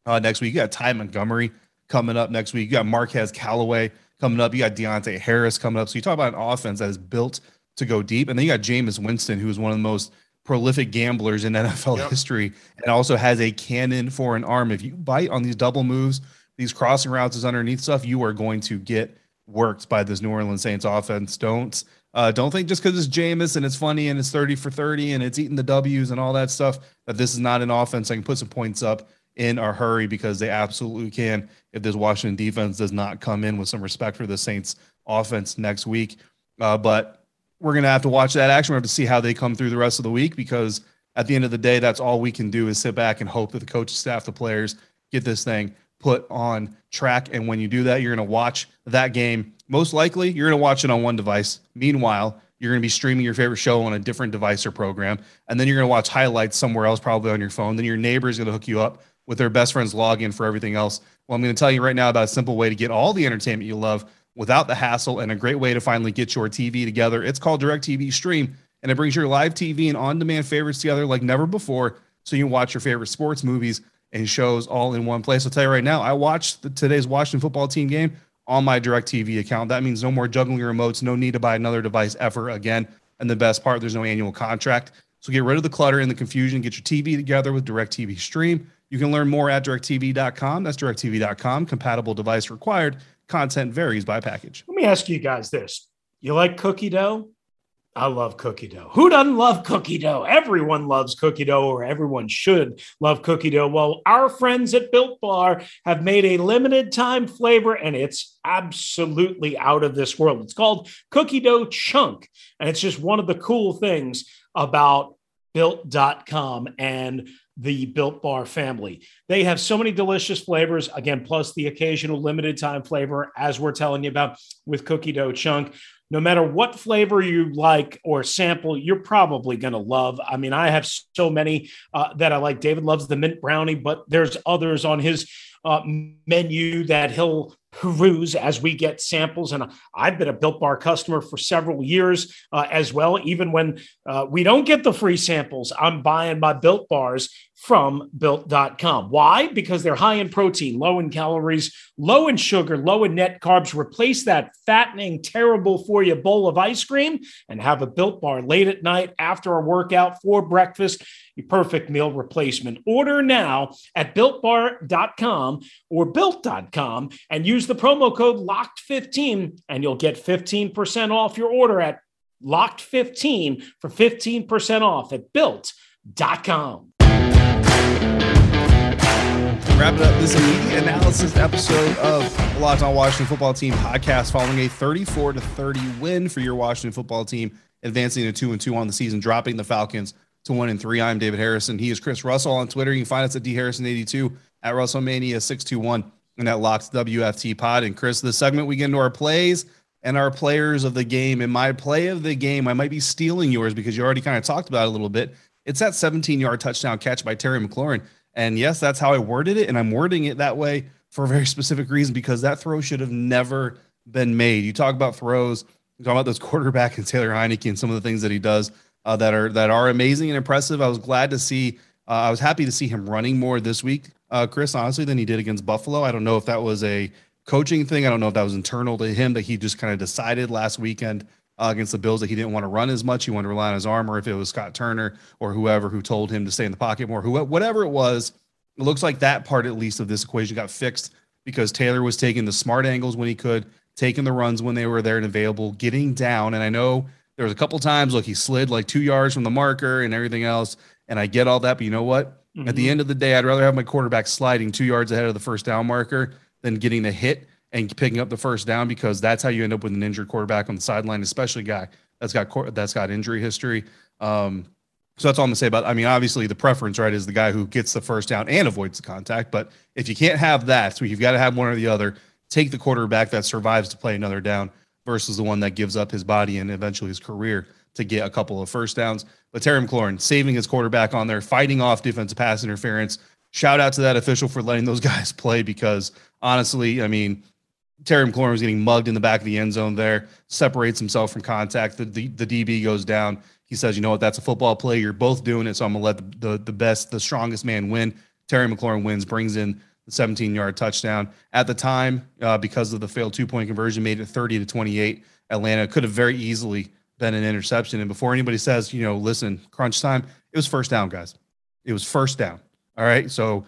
uh, 0.06 0.18
next 0.20 0.40
week. 0.40 0.54
You 0.54 0.60
got 0.60 0.70
Ty 0.70 0.92
Montgomery 0.92 1.50
coming 1.88 2.16
up 2.16 2.30
next 2.30 2.52
week. 2.52 2.66
You 2.66 2.72
got 2.72 2.86
Marquez 2.86 3.32
Callaway 3.32 3.90
coming 4.20 4.40
up. 4.40 4.54
You 4.54 4.60
got 4.60 4.76
Deonte 4.76 5.18
Harris 5.18 5.58
coming 5.58 5.80
up. 5.80 5.88
So 5.88 5.96
you 5.96 6.02
talk 6.02 6.14
about 6.14 6.34
an 6.34 6.40
offense 6.40 6.78
that 6.78 6.90
is 6.90 6.98
built 6.98 7.40
to 7.76 7.84
go 7.84 8.02
deep. 8.02 8.28
And 8.28 8.38
then 8.38 8.46
you 8.46 8.52
got 8.52 8.60
Jameis 8.60 8.98
Winston, 8.98 9.40
who's 9.40 9.58
one 9.58 9.72
of 9.72 9.78
the 9.78 9.82
most 9.82 10.12
prolific 10.48 10.90
gamblers 10.90 11.44
in 11.44 11.52
NFL 11.54 11.98
yep. 11.98 12.10
history 12.10 12.52
and 12.78 12.86
also 12.90 13.16
has 13.16 13.38
a 13.38 13.52
cannon 13.52 14.08
for 14.08 14.34
an 14.34 14.44
arm. 14.44 14.72
If 14.72 14.82
you 14.82 14.94
bite 14.94 15.28
on 15.28 15.42
these 15.42 15.54
double 15.54 15.84
moves, 15.84 16.22
these 16.56 16.72
crossing 16.72 17.12
routes 17.12 17.36
is 17.36 17.44
underneath 17.44 17.80
stuff, 17.80 18.06
you 18.06 18.24
are 18.24 18.32
going 18.32 18.60
to 18.62 18.78
get 18.78 19.16
worked 19.46 19.90
by 19.90 20.02
this 20.02 20.22
New 20.22 20.30
Orleans 20.30 20.62
Saints 20.62 20.86
offense. 20.86 21.36
Don't 21.36 21.84
uh, 22.14 22.32
don't 22.32 22.50
think 22.50 22.66
just 22.66 22.82
because 22.82 22.98
it's 22.98 23.14
Jameis 23.14 23.56
and 23.56 23.66
it's 23.66 23.76
funny 23.76 24.08
and 24.08 24.18
it's 24.18 24.30
30 24.30 24.56
for 24.56 24.70
30 24.70 25.12
and 25.12 25.22
it's 25.22 25.38
eating 25.38 25.54
the 25.54 25.62
W's 25.62 26.10
and 26.10 26.18
all 26.18 26.32
that 26.32 26.50
stuff 26.50 26.78
that 27.06 27.18
this 27.18 27.34
is 27.34 27.38
not 27.38 27.60
an 27.60 27.70
offense 27.70 28.08
that 28.08 28.14
can 28.14 28.24
put 28.24 28.38
some 28.38 28.48
points 28.48 28.82
up 28.82 29.10
in 29.36 29.58
a 29.58 29.70
hurry 29.70 30.06
because 30.06 30.38
they 30.38 30.48
absolutely 30.48 31.10
can 31.10 31.46
if 31.74 31.82
this 31.82 31.94
Washington 31.94 32.36
defense 32.36 32.78
does 32.78 32.90
not 32.90 33.20
come 33.20 33.44
in 33.44 33.58
with 33.58 33.68
some 33.68 33.82
respect 33.82 34.16
for 34.16 34.26
the 34.26 34.38
Saints 34.38 34.76
offense 35.06 35.58
next 35.58 35.86
week. 35.86 36.16
Uh, 36.58 36.78
but 36.78 37.17
we're 37.60 37.72
going 37.72 37.82
to 37.82 37.88
have 37.88 38.02
to 38.02 38.08
watch 38.08 38.34
that 38.34 38.50
action. 38.50 38.72
We 38.72 38.76
have 38.76 38.82
to 38.84 38.88
see 38.88 39.04
how 39.04 39.20
they 39.20 39.34
come 39.34 39.54
through 39.54 39.70
the 39.70 39.76
rest 39.76 39.98
of 39.98 40.02
the 40.02 40.10
week 40.10 40.36
because 40.36 40.80
at 41.16 41.26
the 41.26 41.34
end 41.34 41.44
of 41.44 41.50
the 41.50 41.58
day, 41.58 41.78
that's 41.78 42.00
all 42.00 42.20
we 42.20 42.30
can 42.30 42.50
do 42.50 42.68
is 42.68 42.78
sit 42.78 42.94
back 42.94 43.20
and 43.20 43.28
hope 43.28 43.52
that 43.52 43.58
the 43.58 43.66
coaching 43.66 43.96
staff, 43.96 44.24
the 44.24 44.32
players 44.32 44.76
get 45.10 45.24
this 45.24 45.44
thing 45.44 45.74
put 45.98 46.26
on 46.30 46.76
track. 46.90 47.28
And 47.32 47.48
when 47.48 47.58
you 47.60 47.68
do 47.68 47.84
that, 47.84 48.02
you're 48.02 48.14
going 48.14 48.26
to 48.26 48.30
watch 48.30 48.68
that 48.86 49.12
game. 49.12 49.54
Most 49.68 49.92
likely, 49.92 50.30
you're 50.30 50.48
going 50.48 50.58
to 50.58 50.62
watch 50.62 50.84
it 50.84 50.90
on 50.90 51.02
one 51.02 51.16
device. 51.16 51.60
Meanwhile, 51.74 52.40
you're 52.58 52.72
going 52.72 52.80
to 52.80 52.84
be 52.84 52.88
streaming 52.88 53.24
your 53.24 53.34
favorite 53.34 53.56
show 53.56 53.82
on 53.82 53.92
a 53.92 53.98
different 53.98 54.32
device 54.32 54.64
or 54.64 54.70
program. 54.70 55.18
And 55.48 55.58
then 55.58 55.66
you're 55.66 55.76
going 55.76 55.88
to 55.88 55.90
watch 55.90 56.08
highlights 56.08 56.56
somewhere 56.56 56.86
else, 56.86 57.00
probably 57.00 57.30
on 57.30 57.40
your 57.40 57.50
phone. 57.50 57.76
Then 57.76 57.84
your 57.84 57.96
neighbor 57.96 58.28
is 58.28 58.38
going 58.38 58.46
to 58.46 58.52
hook 58.52 58.68
you 58.68 58.80
up 58.80 59.02
with 59.26 59.38
their 59.38 59.50
best 59.50 59.72
friend's 59.72 59.94
login 59.94 60.32
for 60.32 60.46
everything 60.46 60.74
else. 60.74 61.00
Well, 61.26 61.36
I'm 61.36 61.42
going 61.42 61.54
to 61.54 61.58
tell 61.58 61.70
you 61.70 61.82
right 61.82 61.94
now 61.94 62.08
about 62.08 62.24
a 62.24 62.28
simple 62.28 62.56
way 62.56 62.68
to 62.68 62.74
get 62.74 62.90
all 62.90 63.12
the 63.12 63.26
entertainment 63.26 63.66
you 63.66 63.76
love 63.76 64.10
without 64.38 64.68
the 64.68 64.74
hassle 64.74 65.18
and 65.18 65.32
a 65.32 65.34
great 65.34 65.56
way 65.56 65.74
to 65.74 65.80
finally 65.80 66.12
get 66.12 66.34
your 66.34 66.48
TV 66.48 66.84
together. 66.84 67.24
It's 67.24 67.40
called 67.40 67.60
DirecTV 67.60 68.12
Stream, 68.12 68.56
and 68.82 68.90
it 68.90 68.94
brings 68.94 69.16
your 69.16 69.26
live 69.26 69.52
TV 69.52 69.88
and 69.88 69.96
on 69.96 70.20
demand 70.20 70.46
favorites 70.46 70.80
together 70.80 71.04
like 71.04 71.22
never 71.22 71.44
before 71.44 71.96
so 72.24 72.36
you 72.36 72.44
can 72.44 72.52
watch 72.52 72.72
your 72.72 72.80
favorite 72.80 73.08
sports, 73.08 73.42
movies, 73.42 73.82
and 74.12 74.28
shows 74.28 74.68
all 74.68 74.94
in 74.94 75.04
one 75.04 75.22
place. 75.22 75.44
I'll 75.44 75.50
tell 75.50 75.64
you 75.64 75.68
right 75.68 75.82
now, 75.82 76.00
I 76.00 76.12
watched 76.12 76.62
the, 76.62 76.70
today's 76.70 77.06
Washington 77.06 77.40
football 77.40 77.66
team 77.66 77.88
game 77.88 78.16
on 78.46 78.64
my 78.64 78.78
DirecTV 78.78 79.40
account. 79.40 79.70
That 79.70 79.82
means 79.82 80.04
no 80.04 80.12
more 80.12 80.28
juggling 80.28 80.60
remotes, 80.60 81.02
no 81.02 81.16
need 81.16 81.32
to 81.32 81.40
buy 81.40 81.56
another 81.56 81.82
device 81.82 82.14
ever 82.20 82.50
again. 82.50 82.86
And 83.18 83.28
the 83.28 83.36
best 83.36 83.64
part, 83.64 83.80
there's 83.80 83.96
no 83.96 84.04
annual 84.04 84.30
contract. 84.30 84.92
So 85.18 85.32
get 85.32 85.42
rid 85.42 85.56
of 85.56 85.64
the 85.64 85.68
clutter 85.68 85.98
and 85.98 86.08
the 86.08 86.14
confusion. 86.14 86.60
Get 86.60 86.76
your 86.76 86.84
TV 86.84 87.16
together 87.16 87.52
with 87.52 87.66
DirecTV 87.66 88.16
Stream. 88.20 88.70
You 88.88 89.00
can 89.00 89.10
learn 89.10 89.28
more 89.28 89.50
at 89.50 89.64
directv.com. 89.64 90.62
That's 90.62 90.76
directv.com. 90.76 91.66
Compatible 91.66 92.14
device 92.14 92.50
required. 92.50 92.98
Content 93.28 93.72
varies 93.72 94.04
by 94.04 94.20
package. 94.20 94.64
Let 94.66 94.76
me 94.76 94.84
ask 94.84 95.08
you 95.08 95.18
guys 95.18 95.50
this. 95.50 95.88
You 96.20 96.34
like 96.34 96.56
cookie 96.56 96.88
dough? 96.88 97.28
I 97.94 98.06
love 98.06 98.36
cookie 98.36 98.68
dough. 98.68 98.90
Who 98.92 99.10
doesn't 99.10 99.36
love 99.36 99.64
cookie 99.64 99.98
dough? 99.98 100.22
Everyone 100.22 100.86
loves 100.86 101.14
cookie 101.16 101.44
dough, 101.44 101.66
or 101.66 101.82
everyone 101.82 102.28
should 102.28 102.80
love 103.00 103.22
cookie 103.22 103.50
dough. 103.50 103.66
Well, 103.66 104.02
our 104.06 104.28
friends 104.28 104.72
at 104.72 104.92
Built 104.92 105.20
Bar 105.20 105.62
have 105.84 106.02
made 106.02 106.24
a 106.24 106.38
limited 106.38 106.92
time 106.92 107.26
flavor, 107.26 107.74
and 107.74 107.96
it's 107.96 108.38
absolutely 108.44 109.58
out 109.58 109.82
of 109.82 109.96
this 109.96 110.18
world. 110.18 110.42
It's 110.42 110.54
called 110.54 110.88
Cookie 111.10 111.40
Dough 111.40 111.66
Chunk, 111.66 112.30
and 112.60 112.68
it's 112.68 112.80
just 112.80 113.00
one 113.00 113.18
of 113.18 113.26
the 113.26 113.34
cool 113.34 113.72
things 113.74 114.24
about 114.54 115.16
built.com 115.52 116.68
and 116.78 117.28
the 117.58 117.86
Built 117.86 118.22
Bar 118.22 118.46
family. 118.46 119.04
They 119.28 119.44
have 119.44 119.60
so 119.60 119.76
many 119.76 119.92
delicious 119.92 120.40
flavors, 120.40 120.88
again, 120.94 121.24
plus 121.24 121.54
the 121.54 121.66
occasional 121.66 122.20
limited 122.20 122.56
time 122.56 122.82
flavor, 122.82 123.32
as 123.36 123.58
we're 123.58 123.72
telling 123.72 124.04
you 124.04 124.10
about 124.10 124.38
with 124.64 124.84
Cookie 124.84 125.12
Dough 125.12 125.32
Chunk 125.32 125.74
no 126.10 126.20
matter 126.20 126.42
what 126.42 126.78
flavor 126.78 127.20
you 127.20 127.52
like 127.52 128.00
or 128.02 128.22
sample, 128.22 128.76
you're 128.76 129.00
probably 129.00 129.56
going 129.56 129.72
to 129.72 129.78
love. 129.78 130.20
I 130.26 130.36
mean, 130.36 130.52
I 130.52 130.70
have 130.70 130.86
so 130.86 131.28
many 131.28 131.70
uh, 131.92 132.14
that 132.14 132.32
I 132.32 132.38
like. 132.38 132.60
David 132.60 132.84
loves 132.84 133.08
the 133.08 133.16
mint 133.16 133.40
brownie, 133.40 133.74
but 133.74 134.04
there's 134.08 134.36
others 134.46 134.84
on 134.84 135.00
his 135.00 135.30
uh, 135.68 135.82
menu 136.26 136.84
that 136.84 137.10
he'll 137.10 137.54
peruse 137.72 138.34
as 138.34 138.62
we 138.62 138.74
get 138.74 139.00
samples. 139.00 139.52
And 139.52 139.64
I've 139.94 140.18
been 140.18 140.28
a 140.28 140.32
Built 140.32 140.60
Bar 140.60 140.78
customer 140.78 141.20
for 141.20 141.36
several 141.36 141.84
years 141.84 142.34
uh, 142.52 142.66
as 142.70 142.92
well. 142.92 143.18
Even 143.22 143.52
when 143.52 143.80
uh, 144.06 144.26
we 144.28 144.42
don't 144.42 144.64
get 144.64 144.82
the 144.82 144.92
free 144.92 145.18
samples, 145.18 145.72
I'm 145.78 146.02
buying 146.02 146.40
my 146.40 146.54
Built 146.54 146.88
Bars 146.88 147.28
from 147.56 148.08
built.com. 148.16 149.10
Why? 149.10 149.48
Because 149.48 149.82
they're 149.82 149.96
high 149.96 150.14
in 150.14 150.28
protein, 150.28 150.78
low 150.78 151.00
in 151.00 151.10
calories, 151.10 151.74
low 151.98 152.28
in 152.28 152.36
sugar, 152.36 152.78
low 152.78 153.04
in 153.04 153.16
net 153.16 153.40
carbs. 153.40 153.78
Replace 153.78 154.24
that 154.24 154.52
fattening, 154.64 155.22
terrible 155.22 155.84
for 155.84 156.02
you 156.02 156.14
bowl 156.14 156.48
of 156.48 156.56
ice 156.56 156.84
cream 156.84 157.18
and 157.48 157.60
have 157.60 157.82
a 157.82 157.86
built 157.86 158.20
bar 158.20 158.42
late 158.42 158.68
at 158.68 158.82
night 158.82 159.12
after 159.18 159.52
a 159.56 159.60
workout 159.60 160.22
for 160.22 160.40
breakfast. 160.40 161.02
Perfect 161.42 161.90
meal 161.90 162.12
replacement. 162.12 162.78
Order 162.86 163.22
now 163.22 163.74
at 163.94 164.14
builtbar.com 164.14 165.60
or 165.90 166.06
built.com 166.06 167.10
and 167.30 167.46
use 167.46 167.66
the 167.66 167.74
promo 167.74 168.14
code 168.14 168.36
LOCKED15 168.36 169.60
and 169.68 169.82
you'll 169.82 169.96
get 169.96 170.16
15% 170.16 171.12
off 171.12 171.38
your 171.38 171.50
order 171.50 171.80
at 171.80 172.00
locked15 172.44 173.64
for 173.80 173.90
15% 173.90 174.82
off 174.82 175.12
at 175.12 175.32
built.com. 175.32 176.92
Wrapping 179.78 180.02
up 180.02 180.20
this 180.20 180.34
immediate 180.34 180.82
analysis 180.82 181.36
episode 181.36 181.96
of 181.98 182.36
the 182.54 182.58
Locked 182.58 182.82
On 182.82 182.94
Washington 182.96 183.26
Football 183.26 183.54
Team 183.54 183.72
podcast, 183.74 184.32
following 184.32 184.58
a 184.58 184.68
34 184.68 185.34
to 185.34 185.40
30 185.40 185.80
win 186.00 186.28
for 186.28 186.40
your 186.40 186.56
Washington 186.56 186.90
Football 186.90 187.24
Team, 187.24 187.56
advancing 187.84 188.24
to 188.24 188.32
two 188.32 188.50
and 188.50 188.60
two 188.60 188.74
on 188.74 188.88
the 188.88 188.92
season, 188.92 189.20
dropping 189.20 189.56
the 189.56 189.62
Falcons 189.62 190.14
to 190.48 190.54
one 190.54 190.70
and 190.70 190.80
three. 190.80 191.00
I'm 191.00 191.18
David 191.18 191.38
Harrison. 191.38 191.78
He 191.78 191.90
is 191.90 192.00
Chris 192.00 192.24
Russell 192.24 192.52
on 192.52 192.68
Twitter. 192.68 192.92
You 192.92 193.00
can 193.00 193.06
find 193.06 193.24
us 193.24 193.36
at 193.36 193.42
dharrison82 193.42 194.34
at 194.62 194.74
Russellmania621 194.74 196.10
and 196.38 196.48
at 196.48 196.58
Locks 196.58 196.88
WFT 196.88 197.56
Pod. 197.56 197.84
And 197.84 197.96
Chris, 197.96 198.20
the 198.20 198.32
segment 198.32 198.66
we 198.66 198.76
get 198.76 198.86
into 198.86 198.98
our 198.98 199.10
plays 199.10 199.66
and 200.02 200.16
our 200.16 200.30
players 200.30 200.84
of 200.84 200.94
the 200.94 201.04
game. 201.04 201.42
And 201.42 201.52
my 201.52 201.72
play 201.72 202.06
of 202.06 202.22
the 202.22 202.34
game, 202.34 202.66
I 202.66 202.72
might 202.72 202.90
be 202.90 202.98
stealing 202.98 203.52
yours 203.52 203.74
because 203.74 203.96
you 203.96 204.02
already 204.02 204.22
kind 204.22 204.38
of 204.38 204.44
talked 204.44 204.70
about 204.70 204.84
it 204.84 204.88
a 204.88 204.90
little 204.90 205.10
bit. 205.10 205.34
It's 205.66 205.80
that 205.80 205.94
17 205.94 206.40
yard 206.40 206.60
touchdown 206.60 206.98
catch 206.98 207.24
by 207.24 207.34
Terry 207.34 207.60
McLaurin. 207.60 208.02
And 208.32 208.58
yes, 208.58 208.80
that's 208.80 208.98
how 208.98 209.12
I 209.12 209.18
worded 209.18 209.58
it. 209.58 209.68
And 209.68 209.78
I'm 209.78 209.90
wording 209.90 210.24
it 210.24 210.38
that 210.38 210.56
way 210.56 210.86
for 211.10 211.24
a 211.24 211.28
very 211.28 211.46
specific 211.54 211.90
reason 211.90 212.14
because 212.14 212.40
that 212.40 212.58
throw 212.58 212.80
should 212.80 213.00
have 213.00 213.12
never 213.12 213.78
been 214.10 214.34
made. 214.36 214.64
You 214.64 214.72
talk 214.72 214.94
about 214.94 215.14
throws, 215.14 215.66
you 215.98 216.06
talk 216.06 216.12
about 216.12 216.24
those 216.24 216.38
quarterback 216.38 216.96
and 216.96 217.06
Taylor 217.06 217.30
Heinicke 217.30 217.68
and 217.68 217.78
some 217.78 217.90
of 217.90 217.96
the 217.96 218.00
things 218.00 218.22
that 218.22 218.30
he 218.30 218.38
does 218.38 218.72
uh, 219.04 219.16
that 219.16 219.34
are 219.34 219.48
that 219.50 219.70
are 219.70 219.88
amazing 219.88 220.30
and 220.30 220.36
impressive. 220.36 220.80
I 220.80 220.88
was 220.88 220.98
glad 220.98 221.30
to 221.30 221.38
see. 221.38 221.78
Uh, 222.06 222.12
I 222.12 222.30
was 222.30 222.40
happy 222.40 222.64
to 222.64 222.72
see 222.72 222.88
him 222.88 223.08
running 223.08 223.38
more 223.38 223.60
this 223.60 223.84
week, 223.84 224.06
uh, 224.30 224.46
Chris. 224.46 224.74
Honestly, 224.74 225.04
than 225.04 225.18
he 225.18 225.24
did 225.24 225.38
against 225.38 225.66
Buffalo. 225.66 226.02
I 226.02 226.12
don't 226.12 226.24
know 226.24 226.36
if 226.36 226.46
that 226.46 226.62
was 226.62 226.82
a 226.84 227.10
coaching 227.46 227.86
thing. 227.86 228.06
I 228.06 228.10
don't 228.10 228.20
know 228.20 228.28
if 228.28 228.34
that 228.34 228.42
was 228.42 228.54
internal 228.54 228.98
to 228.98 229.08
him 229.08 229.32
that 229.34 229.42
he 229.42 229.56
just 229.56 229.78
kind 229.78 229.92
of 229.92 229.98
decided 229.98 230.50
last 230.50 230.78
weekend 230.78 231.26
uh, 231.58 231.70
against 231.72 231.92
the 231.92 231.98
Bills 231.98 232.20
that 232.20 232.30
he 232.30 232.36
didn't 232.36 232.52
want 232.52 232.64
to 232.64 232.68
run 232.68 232.90
as 232.90 233.02
much. 233.04 233.24
He 233.24 233.30
wanted 233.30 233.44
to 233.44 233.48
rely 233.48 233.68
on 233.68 233.74
his 233.74 233.86
arm, 233.86 234.10
or 234.10 234.18
if 234.18 234.26
it 234.26 234.34
was 234.34 234.48
Scott 234.48 234.74
Turner 234.74 235.16
or 235.40 235.52
whoever 235.52 235.88
who 235.88 236.02
told 236.02 236.30
him 236.30 236.44
to 236.44 236.50
stay 236.50 236.64
in 236.64 236.70
the 236.70 236.76
pocket 236.76 237.08
more, 237.08 237.22
who, 237.22 237.42
whatever 237.44 237.82
it 237.82 237.88
was. 237.88 238.32
It 238.76 238.84
looks 238.84 239.02
like 239.02 239.18
that 239.18 239.44
part, 239.44 239.66
at 239.66 239.76
least, 239.76 239.98
of 239.98 240.06
this 240.06 240.22
equation 240.22 240.54
got 240.54 240.70
fixed 240.70 241.12
because 241.44 241.72
Taylor 241.72 242.02
was 242.02 242.16
taking 242.16 242.44
the 242.44 242.52
smart 242.52 242.86
angles 242.86 243.16
when 243.16 243.26
he 243.26 243.34
could, 243.34 243.66
taking 243.96 244.22
the 244.22 244.32
runs 244.32 244.62
when 244.62 244.76
they 244.76 244.86
were 244.86 245.02
there 245.02 245.16
and 245.16 245.26
available, 245.26 245.72
getting 245.72 246.14
down. 246.14 246.54
And 246.54 246.62
I 246.62 246.68
know 246.68 247.08
there 247.38 247.44
was 247.44 247.52
a 247.52 247.56
couple 247.56 247.78
times, 247.78 248.14
look, 248.14 248.24
he 248.24 248.34
slid 248.34 248.68
like 248.68 248.88
two 248.88 249.00
yards 249.00 249.32
from 249.32 249.44
the 249.44 249.50
marker 249.50 250.02
and 250.02 250.12
everything 250.12 250.42
else. 250.42 250.76
And 251.06 251.20
I 251.20 251.26
get 251.26 251.46
all 251.46 251.60
that, 251.60 251.78
but 251.78 251.84
you 251.84 251.90
know 251.90 252.02
what? 252.02 252.44
Mm-hmm. 252.56 252.68
At 252.68 252.74
the 252.74 252.82
mm-hmm. 252.82 252.90
end 252.90 253.00
of 253.00 253.06
the 253.06 253.14
day, 253.14 253.36
I'd 253.36 253.44
rather 253.44 253.62
have 253.62 253.76
my 253.76 253.84
quarterback 253.84 254.26
sliding 254.26 254.72
two 254.72 254.84
yards 254.84 255.12
ahead 255.12 255.24
of 255.24 255.34
the 255.34 255.40
first 255.40 255.64
down 255.64 255.86
marker 255.86 256.34
than 256.62 256.74
getting 256.74 257.02
the 257.02 257.12
hit 257.12 257.46
and 257.70 257.96
picking 257.96 258.18
up 258.18 258.28
the 258.28 258.36
first 258.36 258.66
down 258.66 258.88
because 258.88 259.20
that's 259.20 259.40
how 259.40 259.50
you 259.50 259.62
end 259.62 259.72
up 259.72 259.84
with 259.84 259.92
an 259.92 260.02
injured 260.02 260.26
quarterback 260.26 260.68
on 260.68 260.74
the 260.74 260.80
sideline, 260.80 261.22
especially 261.22 261.62
a 261.62 261.64
guy 261.64 261.88
that's 262.20 262.32
got 262.32 262.74
that's 262.74 262.92
got 262.92 263.08
injury 263.08 263.40
history. 263.40 263.84
Um, 264.18 264.66
so 265.16 265.28
that's 265.28 265.38
all 265.38 265.44
I'm 265.44 265.50
gonna 265.50 265.56
say 265.56 265.68
about. 265.68 265.84
I 265.84 265.94
mean, 265.94 266.06
obviously 266.06 266.48
the 266.48 266.56
preference, 266.56 266.98
right, 266.98 267.12
is 267.12 267.24
the 267.24 267.32
guy 267.32 267.52
who 267.52 267.68
gets 267.68 267.92
the 267.92 268.00
first 268.00 268.28
down 268.28 268.48
and 268.48 268.66
avoids 268.66 268.98
the 268.98 269.06
contact. 269.06 269.52
But 269.52 269.70
if 269.94 270.08
you 270.08 270.16
can't 270.16 270.40
have 270.40 270.66
that, 270.66 270.96
so 270.96 271.04
you've 271.04 271.20
got 271.20 271.32
to 271.32 271.38
have 271.38 271.56
one 271.56 271.68
or 271.68 271.76
the 271.76 271.86
other. 271.86 272.16
Take 272.50 272.72
the 272.72 272.78
quarterback 272.78 273.30
that 273.30 273.44
survives 273.44 273.90
to 273.90 273.96
play 273.96 274.16
another 274.16 274.40
down 274.40 274.70
versus 275.08 275.38
the 275.38 275.42
one 275.42 275.58
that 275.60 275.70
gives 275.70 275.96
up 275.96 276.10
his 276.10 276.22
body 276.22 276.58
and 276.58 276.70
eventually 276.70 277.08
his 277.08 277.18
career 277.18 277.66
to 277.94 278.04
get 278.04 278.26
a 278.26 278.30
couple 278.30 278.60
of 278.60 278.68
first 278.68 278.94
downs. 278.94 279.24
But 279.52 279.62
Terry 279.62 279.80
McLaurin 279.80 280.20
saving 280.20 280.54
his 280.54 280.66
quarterback 280.66 281.14
on 281.14 281.26
there, 281.26 281.40
fighting 281.40 281.80
off 281.80 282.02
defensive 282.02 282.36
pass 282.36 282.62
interference. 282.62 283.16
Shout 283.50 283.80
out 283.80 283.94
to 283.94 284.02
that 284.02 284.16
official 284.16 284.48
for 284.48 284.60
letting 284.60 284.84
those 284.84 285.00
guys 285.10 285.32
play 285.32 285.62
because 285.62 286.12
honestly, 286.42 287.00
I 287.00 287.08
mean, 287.08 287.42
Terry 288.04 288.30
McLaurin 288.30 288.50
was 288.50 288.60
getting 288.60 288.80
mugged 288.80 289.08
in 289.08 289.14
the 289.14 289.20
back 289.20 289.40
of 289.40 289.46
the 289.46 289.56
end 289.56 289.72
zone 289.72 289.94
there, 289.94 290.28
separates 290.48 290.98
himself 290.98 291.32
from 291.32 291.40
contact. 291.40 291.96
The, 291.96 292.04
the, 292.04 292.28
the 292.28 292.46
DB 292.46 292.84
goes 292.84 293.06
down. 293.06 293.42
He 293.64 293.76
says, 293.76 293.96
you 293.96 294.02
know 294.02 294.10
what, 294.10 294.20
that's 294.20 294.36
a 294.36 294.42
football 294.42 294.76
play. 294.76 294.98
You're 294.98 295.14
both 295.14 295.42
doing 295.42 295.66
it. 295.66 295.74
So 295.74 295.86
I'm 295.86 295.94
going 295.94 296.02
to 296.02 296.04
let 296.04 296.40
the, 296.40 296.48
the, 296.48 296.58
the 296.64 296.72
best, 296.72 297.10
the 297.10 297.18
strongest 297.18 297.64
man 297.64 297.88
win. 297.88 298.14
Terry 298.46 298.68
McLaurin 298.68 299.04
wins, 299.04 299.24
brings 299.24 299.56
in 299.56 299.80
the 300.08 300.12
17 300.12 300.54
yard 300.54 300.74
touchdown. 300.74 301.28
At 301.52 301.66
the 301.66 301.74
time, 301.74 302.26
uh, 302.40 302.56
because 302.56 302.94
of 302.94 303.00
the 303.00 303.08
failed 303.08 303.34
two 303.34 303.46
point 303.46 303.68
conversion, 303.68 304.02
made 304.02 304.20
it 304.20 304.26
30 304.26 304.58
to 304.60 304.66
28. 304.66 305.22
Atlanta 305.50 305.86
could 305.86 306.02
have 306.02 306.12
very 306.12 306.34
easily 306.34 306.88
been 307.18 307.34
an 307.34 307.44
interception. 307.44 308.00
And 308.00 308.08
before 308.08 308.32
anybody 308.32 308.56
says, 308.56 308.94
you 308.94 309.02
know, 309.02 309.18
listen, 309.18 309.60
crunch 309.70 310.00
time, 310.00 310.24
it 310.50 310.56
was 310.56 310.66
first 310.66 310.90
down, 310.90 311.10
guys. 311.10 311.34
It 311.84 311.92
was 311.92 312.04
first 312.04 312.38
down. 312.38 312.58
All 312.96 313.04
right. 313.04 313.30
So 313.30 313.66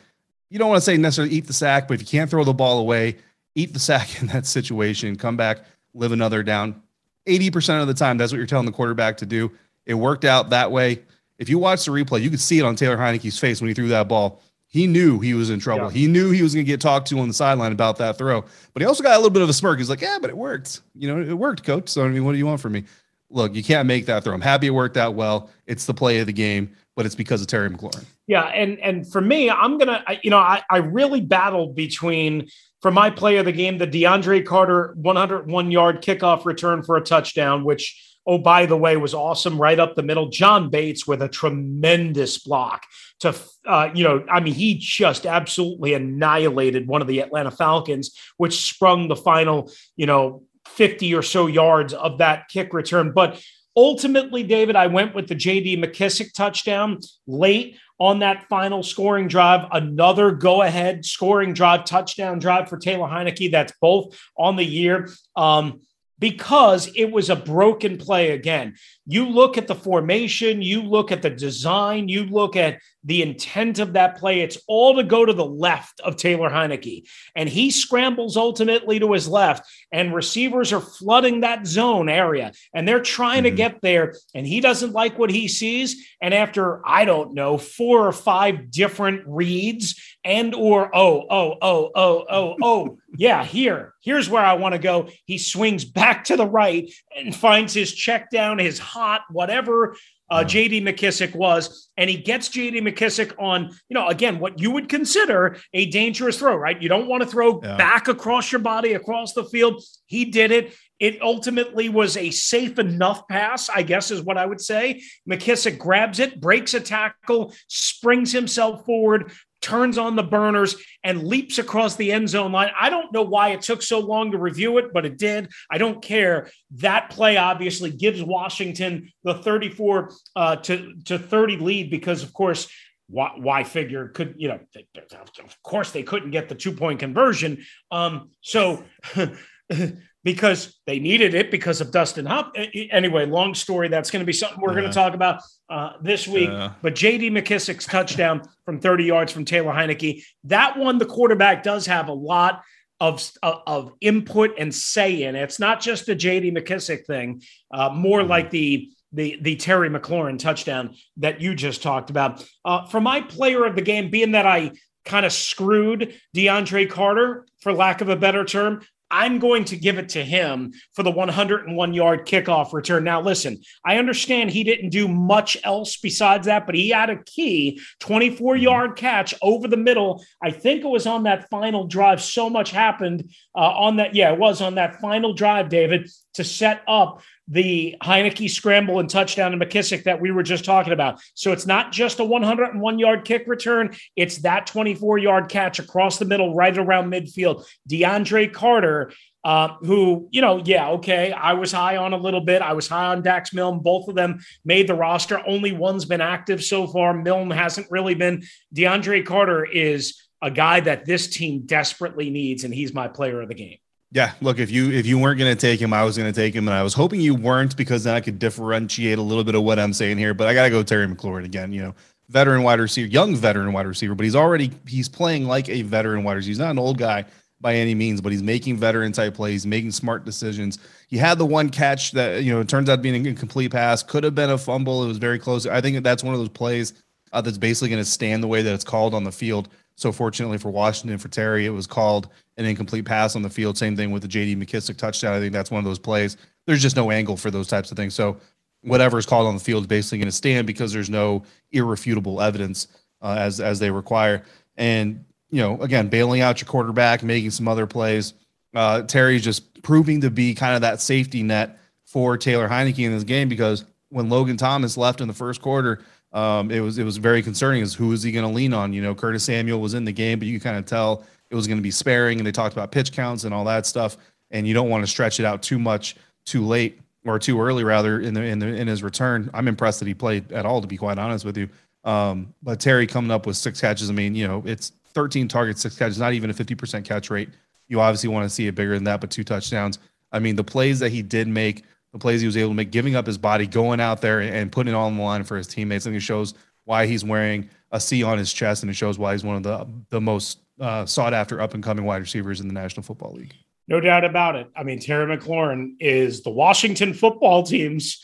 you 0.49 0.59
don't 0.59 0.71
want 0.71 0.79
to 0.79 0.85
say 0.85 0.97
necessarily 0.97 1.35
eat 1.35 1.47
the 1.47 1.53
sack, 1.53 1.89
but 1.89 1.95
if 1.95 2.01
you 2.01 2.07
can't 2.07 2.31
throw 2.31 2.43
the 2.43 2.55
ball 2.55 2.79
away, 2.79 3.19
eat 3.55 3.75
the 3.75 3.79
sack 3.91 4.23
in 4.23 4.29
that 4.29 4.47
situation, 4.47 5.17
come 5.17 5.37
back, 5.37 5.59
live 5.93 6.13
another 6.13 6.43
down. 6.43 6.81
80% 7.27 7.83
of 7.83 7.87
the 7.87 7.93
time, 7.93 8.17
that's 8.17 8.33
what 8.33 8.39
you're 8.39 8.47
telling 8.47 8.65
the 8.65 8.73
quarterback 8.73 9.19
to 9.19 9.27
do. 9.27 9.53
It 9.85 9.95
worked 9.95 10.25
out 10.25 10.51
that 10.51 10.73
way. 10.73 11.03
If 11.39 11.51
you 11.51 11.59
watch 11.59 11.85
the 11.85 11.91
replay, 11.91 12.23
you 12.23 12.31
could 12.31 12.41
see 12.41 12.59
it 12.59 12.65
on 12.65 12.77
Taylor 12.77 12.97
Heinicke's 12.97 13.39
face 13.39 13.61
when 13.61 13.69
he 13.69 13.75
threw 13.75 13.89
that 13.89 14.09
ball. 14.09 14.41
He 14.71 14.87
knew 14.87 15.19
he 15.19 15.35
was 15.35 15.51
in 15.51 15.59
trouble. 15.59 15.87
Yeah. 15.87 15.99
He 15.99 16.07
knew 16.07 16.31
he 16.31 16.43
was 16.43 16.55
going 16.55 16.65
to 16.65 16.71
get 16.71 16.81
talked 16.81 17.09
to 17.09 17.19
on 17.19 17.27
the 17.27 17.35
sideline 17.35 17.73
about 17.73 17.99
that 17.99 18.17
throw. 18.17 18.45
But 18.73 18.83
he 18.83 18.87
also 18.87 19.03
got 19.03 19.15
a 19.15 19.17
little 19.17 19.31
bit 19.31 19.43
of 19.43 19.49
a 19.49 19.53
smirk. 19.53 19.79
He's 19.79 19.91
like, 19.91 20.01
"Yeah, 20.01 20.19
but 20.21 20.31
it 20.31 20.37
worked. 20.37 20.81
You 20.95 21.09
know, 21.09 21.21
it 21.21 21.37
worked, 21.37 21.65
coach. 21.65 21.89
So 21.89 22.05
I 22.05 22.09
mean, 22.09 22.25
what 22.25 22.33
do 22.33 22.39
you 22.39 22.47
want 22.47 22.61
from 22.61 22.73
me? 22.73 22.85
Look, 23.31 23.55
you 23.55 23.65
can't 23.65 23.87
make 23.87 24.07
that 24.07 24.25
throw. 24.25 24.33
I'm 24.33 24.41
happy 24.41 24.69
it 24.69 24.71
worked 24.71 24.97
out 24.97 25.15
well. 25.15 25.51
It's 25.67 25.87
the 25.87 25.95
play 25.95 26.21
of 26.21 26.27
the 26.27 26.33
game, 26.33 26.71
but 26.95 27.05
it's 27.05 27.15
because 27.17 27.43
of 27.43 27.49
Terry 27.49 27.69
McLaurin. 27.69 28.05
Yeah, 28.29 28.45
and 28.45 28.79
and 28.79 29.11
for 29.11 29.21
me, 29.21 29.51
I'm 29.51 29.77
gonna, 29.77 30.05
you 30.23 30.31
know, 30.31 30.39
I 30.39 30.63
I 30.71 30.79
really 30.79 31.21
battled 31.21 31.75
between 31.75 32.49
for 32.81 32.91
my 32.91 33.11
play 33.11 33.37
of 33.37 33.45
the 33.45 33.53
game, 33.53 33.79
the 33.79 33.87
DeAndre 33.87 34.45
Carter 34.45 34.95
101 34.97 35.71
yard 35.71 36.03
kickoff 36.03 36.45
return 36.45 36.83
for 36.83 36.97
a 36.97 37.01
touchdown, 37.01 37.65
which, 37.65 38.10
oh, 38.27 38.39
by 38.39 38.67
the 38.67 38.77
way, 38.77 38.97
was 38.97 39.15
awesome 39.15 39.61
right 39.61 39.79
up 39.79 39.95
the 39.95 40.03
middle. 40.03 40.29
John 40.29 40.71
Bates 40.71 41.07
with 41.07 41.23
a 41.23 41.29
tremendous 41.29 42.39
block 42.39 42.85
to, 43.21 43.35
uh, 43.67 43.91
you 43.95 44.05
know, 44.05 44.25
I 44.31 44.41
mean, 44.41 44.55
he 44.55 44.77
just 44.79 45.27
absolutely 45.27 45.95
annihilated 45.95 46.87
one 46.87 47.03
of 47.03 47.09
the 47.09 47.21
Atlanta 47.21 47.51
Falcons, 47.51 48.17
which 48.37 48.71
sprung 48.71 49.09
the 49.09 49.17
final, 49.17 49.71
you 49.97 50.07
know, 50.07 50.45
50 50.67 51.15
or 51.15 51.23
so 51.23 51.47
yards 51.47 51.93
of 51.93 52.19
that 52.19 52.49
kick 52.49 52.73
return. 52.73 53.13
But 53.13 53.43
ultimately, 53.77 54.43
David, 54.43 54.77
I 54.77 54.87
went 54.87 55.15
with 55.15 55.27
the 55.27 55.35
JD 55.35 55.83
McKissic 55.83 56.33
touchdown 56.33 56.99
late 57.27 57.77
on 57.99 58.21
that 58.21 58.49
final 58.49 58.83
scoring 58.83 59.29
drive, 59.29 59.69
another 59.73 60.33
go 60.33 60.63
ahead 60.63 61.05
scoring 61.05 61.53
drive, 61.53 61.85
touchdown 61.85 62.39
drive 62.39 62.69
for 62.69 62.79
Taylor 62.79 63.07
Heinicke. 63.07 63.51
That's 63.51 63.75
both 63.81 64.19
on 64.39 64.57
the 64.57 64.65
year. 64.65 65.11
Um, 65.37 65.83
because 66.21 66.91
it 66.95 67.11
was 67.11 67.31
a 67.31 67.37
broken 67.37 67.97
play 67.97 68.31
again. 68.31 68.77
You 69.07 69.29
look 69.29 69.59
at 69.59 69.67
the 69.67 69.75
formation, 69.75 70.63
you 70.63 70.83
look 70.83 71.11
at 71.11 71.23
the 71.23 71.31
design, 71.31 72.09
you 72.09 72.27
look 72.27 72.55
at 72.55 72.79
the 73.05 73.23
intent 73.23 73.79
of 73.79 73.95
that 73.95 74.19
play. 74.19 74.41
It's 74.41 74.59
all 74.67 74.97
to 74.97 75.03
go 75.03 75.25
to 75.25 75.33
the 75.33 75.45
left 75.45 76.01
of 76.01 76.17
Taylor 76.17 76.51
Heinicke. 76.51 77.09
And 77.35 77.49
he 77.49 77.71
scrambles 77.71 78.37
ultimately 78.37 78.99
to 79.01 79.13
his 79.13 79.29
left, 79.29 79.69
and 79.93 80.15
receivers 80.15 80.73
are 80.73 80.81
flooding 80.81 81.41
that 81.41 81.67
zone 81.67 82.09
area 82.09 82.53
and 82.75 82.87
they're 82.87 83.01
trying 83.01 83.45
mm-hmm. 83.45 83.57
to 83.57 83.63
get 83.63 83.81
there. 83.81 84.15
And 84.35 84.47
he 84.47 84.61
doesn't 84.61 84.93
like 84.93 85.19
what 85.19 85.31
he 85.31 85.49
sees. 85.49 86.07
And 86.21 86.35
after, 86.35 86.87
I 86.87 87.05
don't 87.05 87.35
know, 87.35 87.59
four 87.59 88.07
or 88.07 88.13
five 88.13 88.71
different 88.71 89.23
reads 89.27 90.01
and 90.25 90.55
or 90.55 90.95
oh, 90.95 91.27
oh, 91.31 91.57
oh, 91.61 91.91
oh, 91.95 92.25
oh, 92.29 92.57
oh, 92.63 92.99
yeah, 93.17 93.45
here, 93.45 93.95
here's 94.03 94.29
where 94.29 94.45
I 94.45 94.55
want 94.55 94.75
to 94.75 94.79
go. 94.79 95.09
He 95.25 95.39
swings 95.39 95.85
back 95.85 96.25
to 96.25 96.37
the 96.37 96.47
right 96.47 96.93
and 97.17 97.35
finds 97.35 97.75
his 97.75 97.93
check 97.93 98.31
down, 98.31 98.59
his 98.59 98.79
hot, 98.79 99.23
whatever 99.31 99.97
uh, 100.31 100.45
JD 100.45 100.83
McKissic 100.83 101.35
was, 101.35 101.91
and 101.97 102.09
he 102.09 102.17
gets 102.17 102.49
JD 102.49 102.81
McKissic 102.83 103.33
on, 103.39 103.71
you 103.89 103.95
know, 103.95 104.09
again, 104.09 104.39
what 104.39 104.61
you 104.61 104.71
would 104.71 104.89
consider 104.89 105.57
a 105.75 105.87
dangerous 105.87 106.39
throw, 106.39 106.55
right? 106.55 106.81
You 106.81 106.89
don't 106.89 107.09
want 107.09 107.23
to 107.23 107.29
throw 107.29 107.61
yeah. 107.63 107.77
back 107.77 108.09
across 108.09 108.53
your 108.53 108.61
body, 108.61 108.93
across 108.93 109.33
the 109.33 109.45
field. 109.45 109.83
He 110.07 110.27
did 110.27 110.53
it. 110.53 110.75
It 111.01 111.21
ultimately 111.23 111.89
was 111.89 112.17
a 112.17 112.31
safe 112.31 112.79
enough 112.79 113.27
pass, 113.27 113.69
I 113.71 113.83
guess 113.83 114.11
is 114.11 114.23
what 114.23 114.37
I 114.37 114.47
would 114.47 114.61
say. 114.61 115.03
McKissic 115.29 115.79
grabs 115.79 116.21
it, 116.21 116.41
breaks 116.41 116.75
a 116.75 116.81
tackle, 116.81 117.55
springs 117.69 118.33
himself 118.33 118.85
forward, 118.85 119.33
turns 119.61 119.99
on 119.99 120.17
the 120.17 120.23
burners 120.23 120.77
and 121.05 121.27
leaps 121.27 121.59
across 121.59 121.97
the 121.97 122.13
end 122.13 122.29
zone 122.29 122.53
line. 122.53 122.71
I 122.79 122.91
don't 122.91 123.13
know 123.13 123.23
why 123.23 123.51
it 123.51 123.63
took 123.63 123.83
so 123.83 124.01
long 124.01 124.33
to 124.33 124.39
review 124.39 124.79
it, 124.79 124.93
but 124.93 125.07
it 125.07 125.19
did. 125.19 125.51
I 125.71 125.79
don't 125.79 126.03
care. 126.03 126.51
That 126.77 127.11
play 127.11 127.37
obviously 127.37 127.91
gives 127.91 128.23
Washington 128.23 129.13
the 129.25 129.35
34 129.35 130.13
uh, 130.37 130.57
to, 130.57 130.95
to 131.07 131.19
30 131.19 131.57
lead 131.59 131.91
because, 131.91 132.23
of 132.23 132.33
course, 132.33 132.69
why, 133.09 133.33
why 133.37 133.65
figure 133.65 134.09
could, 134.09 134.35
you 134.39 134.49
know, 134.49 134.61
of 134.77 135.63
course 135.63 135.91
they 135.91 136.03
couldn't 136.03 136.31
get 136.31 136.49
the 136.49 136.55
two 136.55 136.73
point 136.73 137.01
conversion. 137.01 137.65
Um, 137.91 138.31
so, 138.41 138.85
because 140.23 140.79
they 140.87 140.99
needed 140.99 141.35
it 141.35 141.51
because 141.51 141.81
of 141.81 141.91
Dustin 141.91 142.27
Hop. 142.27 142.55
Anyway, 142.91 143.27
long 143.27 143.55
story. 143.55 143.89
That's 143.89 144.11
going 144.11 144.21
to 144.21 144.27
be 144.27 144.33
something 144.33 144.61
we're 144.61 144.71
yeah. 144.71 144.81
going 144.81 144.91
to 144.91 144.95
talk 144.95 145.15
about 145.15 145.43
uh, 145.69 145.93
this 146.03 146.29
week. 146.29 146.51
Yeah. 146.51 146.75
But 146.83 146.95
J.D. 146.95 147.31
McKissic's 147.31 147.87
touchdown 147.87 148.43
from 148.65 148.81
30 148.81 149.05
yards 149.05 149.33
from 149.33 149.45
Taylor 149.45 149.73
Heinicke, 149.73 150.23
that 150.45 150.79
one, 150.79 150.99
the 150.99 151.07
quarterback 151.07 151.63
does 151.63 151.87
have 151.87 152.09
a 152.09 152.13
lot 152.13 152.63
of, 153.01 153.27
of 153.43 153.93
input 154.03 154.59
and 154.59 154.75
say 154.75 155.23
in. 155.23 155.35
It's 155.35 155.59
not 155.59 155.81
just 155.81 156.07
the 156.07 156.15
J.D. 156.15 156.51
McKissic 156.53 157.07
thing, 157.07 157.43
uh, 157.71 157.89
more 157.91 158.21
mm-hmm. 158.21 158.31
like 158.31 158.51
the 158.51 158.91
the 159.13 159.39
the 159.43 159.57
Terry 159.57 159.91
McLaurin 159.91 160.39
touchdown 160.39 160.95
that 161.17 161.41
you 161.41 161.57
just 161.57 161.83
talked 161.83 162.11
about. 162.11 162.47
Uh, 162.65 162.87
for 162.87 163.01
my 163.01 163.21
player 163.21 163.65
of 163.65 163.75
the 163.75 163.83
game, 163.83 164.09
being 164.09 164.33
that 164.33 164.47
I 164.47 164.73
kind 165.05 165.27
of 165.27 165.33
screwed 165.33 166.15
DeAndre 166.37 166.89
Carter, 166.89 167.47
for 167.61 167.73
lack 167.73 168.01
of 168.03 168.09
a 168.09 168.15
better 168.15 168.45
term, 168.45 168.83
I'm 169.11 169.39
going 169.39 169.65
to 169.67 169.77
give 169.77 169.99
it 169.99 170.11
to 170.11 170.25
him 170.25 170.73
for 170.93 171.03
the 171.03 171.11
101 171.11 171.95
yard 171.95 172.27
kickoff 172.27 172.73
return. 172.73 173.05
Now, 173.05 173.21
listen, 173.21 173.61
I 173.85 173.97
understand 173.97 174.51
he 174.51 174.65
didn't 174.65 174.91
do 174.91 175.09
much 175.09 175.57
else 175.65 175.97
besides 175.97 176.47
that, 176.47 176.67
but 176.67 176.75
he 176.75 176.91
had 176.91 177.11
a 177.11 177.23
key 177.25 177.81
24 178.01 178.55
mm-hmm. 178.55 178.63
yard 178.63 178.97
catch 178.97 179.35
over 179.43 179.69
the 179.69 179.77
middle. 179.77 180.25
I 180.43 180.51
think 180.51 180.85
it 180.85 180.89
was 180.89 181.07
on 181.07 181.25
that 181.25 181.49
final 181.51 181.87
drive. 181.87 182.23
So 182.23 182.49
much 182.49 182.71
happened 182.71 183.31
uh, 183.55 183.59
on 183.59 183.97
that. 183.97 184.15
Yeah, 184.15 184.33
it 184.33 184.39
was 184.39 184.61
on 184.61 184.77
that 184.77 185.01
final 185.01 185.33
drive, 185.33 185.69
David, 185.69 186.09
to 186.35 186.45
set 186.45 186.83
up 186.87 187.23
the 187.51 187.97
Heinicke 188.03 188.49
scramble 188.49 189.01
and 189.01 189.11
touchdown 189.11 189.51
to 189.51 189.59
McKissic 189.59 190.05
that 190.05 190.21
we 190.21 190.31
were 190.31 190.45
just 190.45 190.65
talking 190.65 190.93
about. 190.93 191.21
So 191.35 191.51
it's 191.53 191.67
not 191.67 191.91
just 191.91 192.21
a 192.21 192.25
101 192.25 192.99
yard 192.99 193.25
kick 193.25 193.45
return, 193.47 193.95
it's 194.15 194.39
that 194.39 194.67
24 194.67 195.19
yard 195.19 195.49
catch 195.49 195.79
across 195.79 196.19
the 196.19 196.25
middle, 196.25 196.55
right 196.55 196.77
around 196.77 197.11
midfield. 197.11 197.67
DeAndre 197.91 198.53
Carter, 198.53 199.13
uh, 199.43 199.75
who, 199.81 200.29
you 200.31 200.41
know, 200.41 200.63
yeah, 200.65 200.91
okay, 200.91 201.33
I 201.33 201.55
was 201.55 201.73
high 201.73 201.97
on 201.97 202.13
a 202.13 202.17
little 202.19 202.43
bit. 202.43 202.63
I 202.63 202.75
was 202.75 202.87
high 202.87 203.07
on 203.07 203.23
Dax 203.23 203.53
Milne. 203.53 203.81
Both 203.81 204.09
of 204.09 204.15
them 204.15 204.41
made 204.65 204.87
the 204.87 204.95
roster. 204.95 205.43
Only 205.45 205.73
one's 205.73 206.05
been 206.05 206.21
active 206.21 206.63
so 206.63 206.87
far. 206.87 207.15
Milne 207.15 207.51
hasn't 207.51 207.91
really 207.91 208.15
been. 208.15 208.45
DeAndre 208.75 209.27
Carter 209.27 209.65
is 209.65 210.23
a 210.43 210.51
guy 210.51 210.81
that 210.81 211.05
this 211.05 211.29
team 211.29 211.63
desperately 211.67 212.31
needs, 212.31 212.65
and 212.65 212.73
he's 212.73 212.95
my 212.95 213.09
player 213.09 213.41
of 213.41 213.49
the 213.49 213.55
game. 213.55 213.79
Yeah, 214.13 214.33
look, 214.41 214.59
if 214.59 214.73
you 214.73 214.91
if 214.91 215.07
you 215.07 215.19
weren't 215.19 215.39
going 215.39 215.55
to 215.55 215.61
take 215.61 215.81
him, 215.81 215.93
I 215.93 216.03
was 216.03 216.17
going 216.17 216.33
to 216.33 216.39
take 216.39 216.53
him, 216.53 216.67
and 216.67 216.75
I 216.75 216.83
was 216.83 216.95
hoping 216.95 217.21
you 217.21 217.35
weren't 217.35 217.77
because 217.77 218.05
then 218.05 218.15
I 218.15 218.21
could 218.21 218.41
differentiate 218.41 219.19
a 219.19 219.23
little 219.23 219.45
bit 219.45 219.55
of 219.55 219.63
what 219.63 219.79
I'm 219.79 219.93
saying 219.93 220.19
here. 220.19 220.35
But 220.35 220.49
I 220.49 220.55
got 220.55 220.65
to 220.65 220.71
go 220.71 220.83
Terry 220.83 221.07
McLaurin 221.07 221.45
again. 221.45 221.73
You 221.73 221.83
know, 221.83 221.95
veteran 222.29 222.65
wide 222.65 222.81
receiver, 222.81 223.09
young 223.09 223.37
veteran 223.37 223.73
wide 223.73 223.87
receiver, 223.87 224.17
but 224.17 224.25
he's 224.25 224.35
already 224.35 224.73
he's 224.87 225.09
playing 225.09 225.45
like 225.45 225.69
a 225.69 225.83
veteran 225.83 226.25
wide 226.25 226.35
receiver. 226.35 226.51
He's 226.51 226.59
not 226.59 226.73
an 226.73 226.81
old 226.81 226.99
guy 226.99 227.25
by 227.61 227.75
any 227.75 227.95
means, 227.95 228.21
but 228.21 228.33
he's 228.33 228.43
making 228.43 228.79
veteran 228.79 229.13
type 229.13 229.35
plays, 229.35 229.65
making 229.65 229.93
smart 229.93 230.25
decisions. 230.25 230.79
He 231.07 231.17
had 231.17 231.39
the 231.39 231.47
one 231.47 231.69
catch 231.71 232.11
that 232.13 232.43
you 232.43 232.53
know 232.53 232.61
it 232.61 232.69
turns 232.69 232.89
out 232.89 233.03
being 233.03 233.15
an 233.15 233.27
incomplete 233.27 233.71
pass, 233.71 234.03
could 234.03 234.25
have 234.25 234.35
been 234.35 234.51
a 234.51 234.59
fumble. 234.59 235.05
It 235.05 235.09
was 235.09 235.19
very 235.19 235.39
close. 235.39 235.67
I 235.67 235.81
think 235.81 236.03
that's 236.03 236.25
one 236.25 236.35
of 236.35 236.41
those 236.41 236.49
plays 236.49 236.95
uh, 237.33 237.41
that's 237.41 237.59
basically 237.59 237.91
going 237.91 238.03
to 238.03 238.11
stand 238.11 238.43
the 238.43 238.49
way 238.49 238.63
that 238.63 238.75
it's 238.75 238.85
called 238.85 239.15
on 239.15 239.23
the 239.23 239.31
field. 239.33 239.69
So 240.01 240.13
fortunately 240.13 240.57
for 240.57 240.71
Washington, 240.71 241.19
for 241.19 241.29
Terry, 241.29 241.67
it 241.67 241.71
was 241.71 241.87
called 241.87 242.29
an 242.57 242.65
incomplete 242.65 243.05
pass 243.05 243.37
on 243.37 243.43
the 243.43 243.51
field. 243.51 243.77
Same 243.77 243.97
thing 243.97 244.13
with 244.13 244.23
the 244.23 244.29
J.D. 244.29 244.57
McKissic 244.57 244.97
touchdown. 244.97 245.35
I 245.35 245.41
think 245.41 245.53
that's 245.53 245.71
one 245.71 245.79
of 245.79 245.85
those 245.85 245.99
plays. 245.99 246.39
There's 246.67 246.81
just 246.81 246.97
no 246.97 247.11
angle 247.11 247.37
for 247.37 247.51
those 247.51 247.69
types 247.69 247.91
of 247.91 247.99
things. 247.99 248.15
So 248.15 248.39
whatever 248.81 249.19
is 249.19 249.27
called 249.27 249.47
on 249.47 249.53
the 249.53 249.63
field 249.63 249.83
is 249.83 249.89
basically 249.89 250.17
going 250.17 250.29
to 250.29 250.33
stand 250.33 250.67
because 250.67 250.91
there's 250.95 251.11
no 251.11 251.43
irrefutable 251.71 252.41
evidence 252.41 252.89
uh, 253.21 253.37
as 253.39 253.61
as 253.61 253.79
they 253.79 253.91
require. 253.91 254.43
And 254.75 255.27
you 255.51 255.61
know, 255.61 255.79
again, 255.83 256.09
bailing 256.09 256.41
out 256.41 256.63
your 256.63 256.69
quarterback, 256.69 257.23
making 257.23 257.51
some 257.51 257.69
other 257.69 257.87
plays. 257.87 258.33
Uh, 258.75 259.03
Terry's 259.03 259.45
just 259.45 259.83
proving 259.83 260.23
to 260.23 260.31
be 260.31 260.55
kind 260.55 260.77
of 260.77 260.81
that 260.81 261.03
safety 261.03 261.43
net 261.43 261.79
for 262.07 262.39
Taylor 262.39 262.71
Heinicke 262.71 263.05
in 263.05 263.13
this 263.13 263.25
game 263.25 263.51
because 263.51 263.85
when 264.09 264.31
Logan 264.31 264.57
Thomas 264.57 264.97
left 264.97 265.21
in 265.21 265.29
the 265.29 265.35
first 265.35 265.61
quarter, 265.61 266.03
um, 266.33 266.71
it 266.71 266.81
was 266.81 266.99
it 266.99 267.05
was 267.05 267.17
very 267.17 267.43
concerning. 267.43 267.83
Is 267.83 267.95
who 267.95 268.13
is 268.13 268.23
he 268.23 268.33
going 268.33 268.47
to 268.47 268.53
lean 268.53 268.73
on? 268.73 268.93
You 268.93 269.03
know, 269.03 269.15
Curtis 269.15 269.45
Samuel 269.45 269.81
was 269.81 269.95
in 269.95 270.05
the 270.05 270.13
game, 270.13 270.39
but 270.39 270.49
you 270.49 270.61
kind 270.61 270.77
of 270.77 270.87
tell 270.87 271.25
it 271.51 271.55
was 271.55 271.67
going 271.67 271.79
to 271.79 271.83
be 271.83 271.91
sparing, 271.91 272.39
and 272.39 272.47
they 272.47 272.53
talked 272.53 272.75
about 272.75 272.93
pitch 272.93 273.13
counts 273.13 273.45
and 273.45 273.53
all 273.53 273.65
that 273.65 273.87
stuff. 273.87 274.17
And 274.53 274.67
you 274.67 274.75
don't 274.75 274.89
want 274.89 275.05
to 275.05 275.11
stretch 275.11 275.41
it 275.41 275.47
out 275.47 275.63
too 275.63 275.79
much, 275.79 276.17
too 276.45 276.65
late 276.65 277.01
or 277.25 277.39
too 277.39 277.61
early, 277.61 277.85
rather 277.85 278.21
in 278.21 278.35
the 278.35 278.43
in 278.43 278.59
the 278.59 278.67
in 278.67 278.87
his 278.87 279.03
return. 279.03 279.51
I'm 279.53 279.69
impressed 279.69 279.99
that 280.01 280.09
he 280.09 280.15
played 280.15 280.53
at 280.53 280.67
all, 280.67 280.81
to 280.81 280.87
be 280.87 280.97
quite 280.97 281.19
honest 281.19 281.45
with 281.45 281.57
you. 281.57 281.69
Um, 282.05 282.55
but 282.63 282.81
Terry 282.81 283.07
coming 283.07 283.31
up 283.31 283.47
with 283.47 283.57
six 283.57 283.81
catches. 283.81 284.09
I 284.09 284.13
mean, 284.13 284.35
you 284.35 284.47
know, 284.47 284.63
it's 284.65 284.93
13 285.15 285.49
targets, 285.49 285.81
six 285.81 285.99
catches, 285.99 286.19
not 286.19 286.33
even 286.33 286.51
a 286.51 286.55
50% 286.55 287.05
catch 287.05 287.31
rate. 287.31 287.51
You 287.89 288.01
obviously 288.01 288.29
want 288.29 288.45
to 288.45 288.55
see 288.55 288.67
it 288.69 288.75
bigger 288.75 288.95
than 288.95 289.05
that, 289.05 289.21
but 289.21 289.31
two 289.31 289.45
touchdowns. 289.45 289.99
I 290.33 290.39
mean, 290.39 290.57
the 290.57 290.65
plays 290.65 291.01
that 291.01 291.11
he 291.11 291.23
did 291.23 291.49
make, 291.49 291.85
the 292.13 292.19
plays 292.19 292.41
he 292.41 292.47
was 292.47 292.57
able 292.57 292.71
to 292.71 292.75
make, 292.75 292.91
giving 292.91 293.15
up 293.15 293.27
his 293.27 293.39
body, 293.39 293.67
going 293.67 294.01
out 294.01 294.21
there 294.21 294.41
and 294.41 294.73
putting 294.73 294.93
it 294.93 294.97
on 294.97 295.17
the 295.17 295.23
line 295.23 295.45
for 295.45 295.57
his 295.57 295.67
teammates. 295.67 296.05
Think 296.05 296.17
it 296.17 296.21
shows 296.21 296.55
why 296.85 297.07
he's 297.07 297.25
wearing 297.25 297.71
a 297.93 298.01
C 298.01 298.23
on 298.23 298.39
his 298.39 298.53
chest, 298.53 298.83
and 298.83 298.91
it 298.91 298.95
shows 298.95 299.19
why 299.19 299.33
he's 299.33 299.45
one 299.45 299.57
of 299.57 299.63
the 299.63 299.87
the 300.11 300.21
most 300.21 300.59
uh, 300.81 301.07
sought 301.07 301.35
after 301.35 301.61
up 301.61 301.75
and 301.75 301.83
coming 301.83 302.05
wide 302.05 302.23
receivers 302.23 302.61
in 302.61 302.69
the 302.69 302.75
National 302.75 303.03
Football 303.03 303.35
League. 303.35 303.55
No 303.89 304.01
doubt 304.01 304.25
about 304.25 304.57
it. 304.57 304.71
I 304.77 304.85
mean, 304.85 305.01
Terry 305.01 305.37
McLaurin 305.37 305.95
is 305.99 306.43
the 306.43 306.51
Washington 306.51 307.13
football 307.13 307.65
team's 307.65 308.23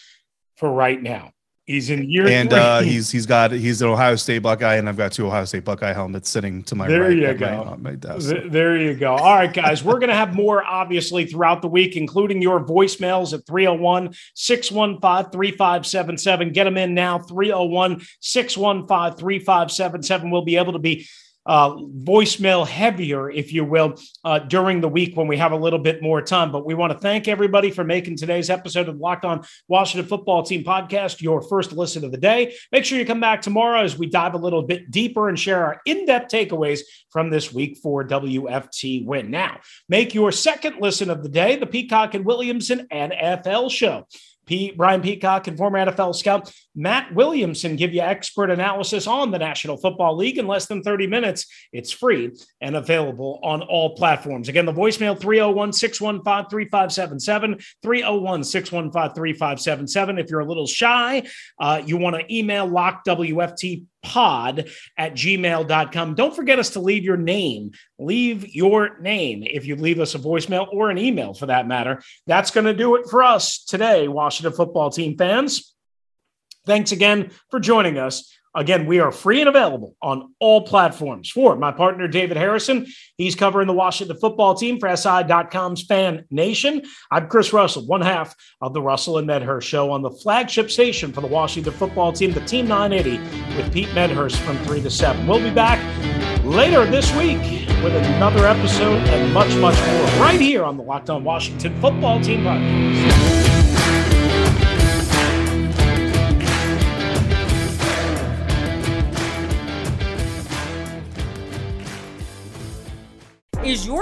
for 0.56 0.70
right 0.70 1.00
now. 1.02 1.32
He's 1.66 1.90
in 1.90 2.08
year 2.08 2.28
and 2.28 2.52
uh, 2.52 2.78
he's 2.78 3.10
he's 3.10 3.26
got 3.26 3.50
he's 3.50 3.82
an 3.82 3.88
Ohio 3.88 4.14
State 4.14 4.38
Buckeye, 4.38 4.76
and 4.76 4.88
I've 4.88 4.96
got 4.96 5.10
two 5.10 5.26
Ohio 5.26 5.44
State 5.44 5.64
Buckeye 5.64 5.92
helmets 5.92 6.28
sitting 6.28 6.62
to 6.62 6.76
my 6.76 6.86
there 6.86 7.02
right. 7.02 7.16
You 7.16 7.34
go. 7.34 7.76
My, 7.80 7.90
my 7.90 7.96
there 7.96 8.76
you 8.76 8.94
go. 8.94 9.16
All 9.16 9.34
right, 9.34 9.52
guys, 9.52 9.82
we're 9.82 9.98
going 9.98 10.10
to 10.10 10.14
have 10.14 10.32
more 10.32 10.64
obviously 10.64 11.26
throughout 11.26 11.62
the 11.62 11.68
week, 11.68 11.96
including 11.96 12.40
your 12.40 12.64
voicemails 12.64 13.34
at 13.34 13.44
301 13.46 14.14
615 14.34 15.32
3577. 15.32 16.52
Get 16.52 16.64
them 16.64 16.76
in 16.76 16.94
now 16.94 17.18
301 17.18 18.00
615 18.20 19.18
3577. 19.18 20.30
We'll 20.30 20.44
be 20.44 20.58
able 20.58 20.74
to 20.74 20.78
be 20.78 21.08
uh, 21.46 21.76
voicemail 21.76 22.66
heavier, 22.66 23.30
if 23.30 23.52
you 23.52 23.64
will, 23.64 23.94
uh, 24.24 24.40
during 24.40 24.80
the 24.80 24.88
week 24.88 25.16
when 25.16 25.28
we 25.28 25.36
have 25.36 25.52
a 25.52 25.56
little 25.56 25.78
bit 25.78 26.02
more 26.02 26.20
time. 26.20 26.50
But 26.50 26.66
we 26.66 26.74
want 26.74 26.92
to 26.92 26.98
thank 26.98 27.28
everybody 27.28 27.70
for 27.70 27.84
making 27.84 28.16
today's 28.16 28.50
episode 28.50 28.88
of 28.88 28.96
Locked 28.96 29.24
On 29.24 29.44
Washington 29.68 30.08
Football 30.08 30.42
Team 30.42 30.64
podcast 30.64 31.20
your 31.20 31.40
first 31.40 31.72
listen 31.72 32.04
of 32.04 32.10
the 32.10 32.18
day. 32.18 32.54
Make 32.72 32.84
sure 32.84 32.98
you 32.98 33.06
come 33.06 33.20
back 33.20 33.42
tomorrow 33.42 33.82
as 33.82 33.96
we 33.96 34.06
dive 34.06 34.34
a 34.34 34.38
little 34.38 34.62
bit 34.62 34.90
deeper 34.90 35.28
and 35.28 35.38
share 35.38 35.64
our 35.64 35.80
in 35.86 36.06
depth 36.06 36.32
takeaways 36.32 36.80
from 37.10 37.30
this 37.30 37.52
week 37.52 37.78
for 37.82 38.04
WFT 38.04 39.04
win. 39.04 39.30
Now, 39.30 39.60
make 39.88 40.14
your 40.14 40.32
second 40.32 40.80
listen 40.80 41.10
of 41.10 41.22
the 41.22 41.28
day 41.28 41.56
the 41.56 41.66
Peacock 41.66 42.14
and 42.14 42.24
Williamson 42.24 42.88
NFL 42.92 43.70
show. 43.70 44.06
Pete, 44.46 44.76
Brian 44.76 45.02
Peacock 45.02 45.48
and 45.48 45.58
former 45.58 45.78
NFL 45.78 46.14
scout 46.14 46.52
Matt 46.76 47.14
Williamson 47.14 47.74
give 47.74 47.94
you 47.94 48.02
expert 48.02 48.50
analysis 48.50 49.06
on 49.06 49.30
the 49.30 49.38
National 49.38 49.78
Football 49.78 50.16
League 50.16 50.36
in 50.36 50.46
less 50.46 50.66
than 50.66 50.82
30 50.82 51.06
minutes. 51.06 51.46
It's 51.72 51.90
free 51.90 52.32
and 52.60 52.76
available 52.76 53.40
on 53.42 53.62
all 53.62 53.96
platforms. 53.96 54.48
Again, 54.48 54.66
the 54.66 54.72
voicemail 54.72 55.18
301 55.18 55.72
615 55.72 56.50
3577, 56.50 57.58
301 57.82 58.44
615 58.44 59.14
3577. 59.14 60.18
If 60.18 60.30
you're 60.30 60.40
a 60.40 60.44
little 60.44 60.66
shy, 60.66 61.26
uh, 61.58 61.82
you 61.84 61.96
want 61.96 62.16
to 62.16 62.34
email 62.34 62.68
lockwft 62.68 63.86
pod 64.02 64.68
at 64.96 65.14
gmail.com. 65.14 66.14
Don't 66.14 66.36
forget 66.36 66.58
us 66.58 66.70
to 66.70 66.80
leave 66.80 67.02
your 67.02 67.16
name. 67.16 67.72
Leave 67.98 68.54
your 68.54 68.98
name 69.00 69.42
if 69.44 69.66
you 69.66 69.76
leave 69.76 69.98
us 69.98 70.14
a 70.14 70.18
voicemail 70.18 70.72
or 70.72 70.90
an 70.90 70.98
email 70.98 71.34
for 71.34 71.46
that 71.46 71.66
matter. 71.66 72.02
That's 72.26 72.50
going 72.50 72.66
to 72.66 72.74
do 72.74 72.96
it 72.96 73.08
for 73.08 73.22
us 73.22 73.64
today, 73.64 74.06
Washington 74.06 74.52
football 74.52 74.90
team 74.90 75.16
fans. 75.16 75.75
Thanks 76.66 76.92
again 76.92 77.30
for 77.50 77.60
joining 77.60 77.96
us. 77.98 78.36
Again, 78.56 78.86
we 78.86 79.00
are 79.00 79.12
free 79.12 79.40
and 79.40 79.50
available 79.50 79.94
on 80.00 80.32
all 80.40 80.62
platforms. 80.62 81.28
For 81.28 81.56
my 81.56 81.72
partner, 81.72 82.08
David 82.08 82.38
Harrison, 82.38 82.86
he's 83.18 83.34
covering 83.34 83.66
the 83.66 83.74
Washington 83.74 84.16
football 84.16 84.54
team 84.54 84.80
for 84.80 84.94
SI.com's 84.96 85.84
Fan 85.84 86.24
Nation. 86.30 86.82
I'm 87.10 87.28
Chris 87.28 87.52
Russell, 87.52 87.86
one 87.86 88.00
half 88.00 88.34
of 88.62 88.72
the 88.72 88.80
Russell 88.80 89.18
and 89.18 89.26
Medhurst 89.26 89.68
show 89.68 89.90
on 89.90 90.00
the 90.00 90.10
flagship 90.10 90.70
station 90.70 91.12
for 91.12 91.20
the 91.20 91.26
Washington 91.26 91.74
football 91.74 92.14
team, 92.14 92.32
the 92.32 92.40
Team 92.40 92.66
980, 92.66 93.18
with 93.58 93.70
Pete 93.74 93.92
Medhurst 93.92 94.38
from 94.38 94.56
3 94.64 94.80
to 94.80 94.90
7. 94.90 95.26
We'll 95.26 95.42
be 95.42 95.50
back 95.50 95.78
later 96.42 96.86
this 96.86 97.14
week 97.14 97.42
with 97.84 97.94
another 97.94 98.46
episode 98.46 99.06
and 99.08 99.34
much, 99.34 99.54
much 99.56 99.76
more 99.76 100.22
right 100.22 100.40
here 100.40 100.64
on 100.64 100.78
the 100.78 100.82
Locked 100.82 101.10
On 101.10 101.22
Washington 101.22 101.78
football 101.78 102.22
team 102.22 102.40
podcast. 102.40 103.45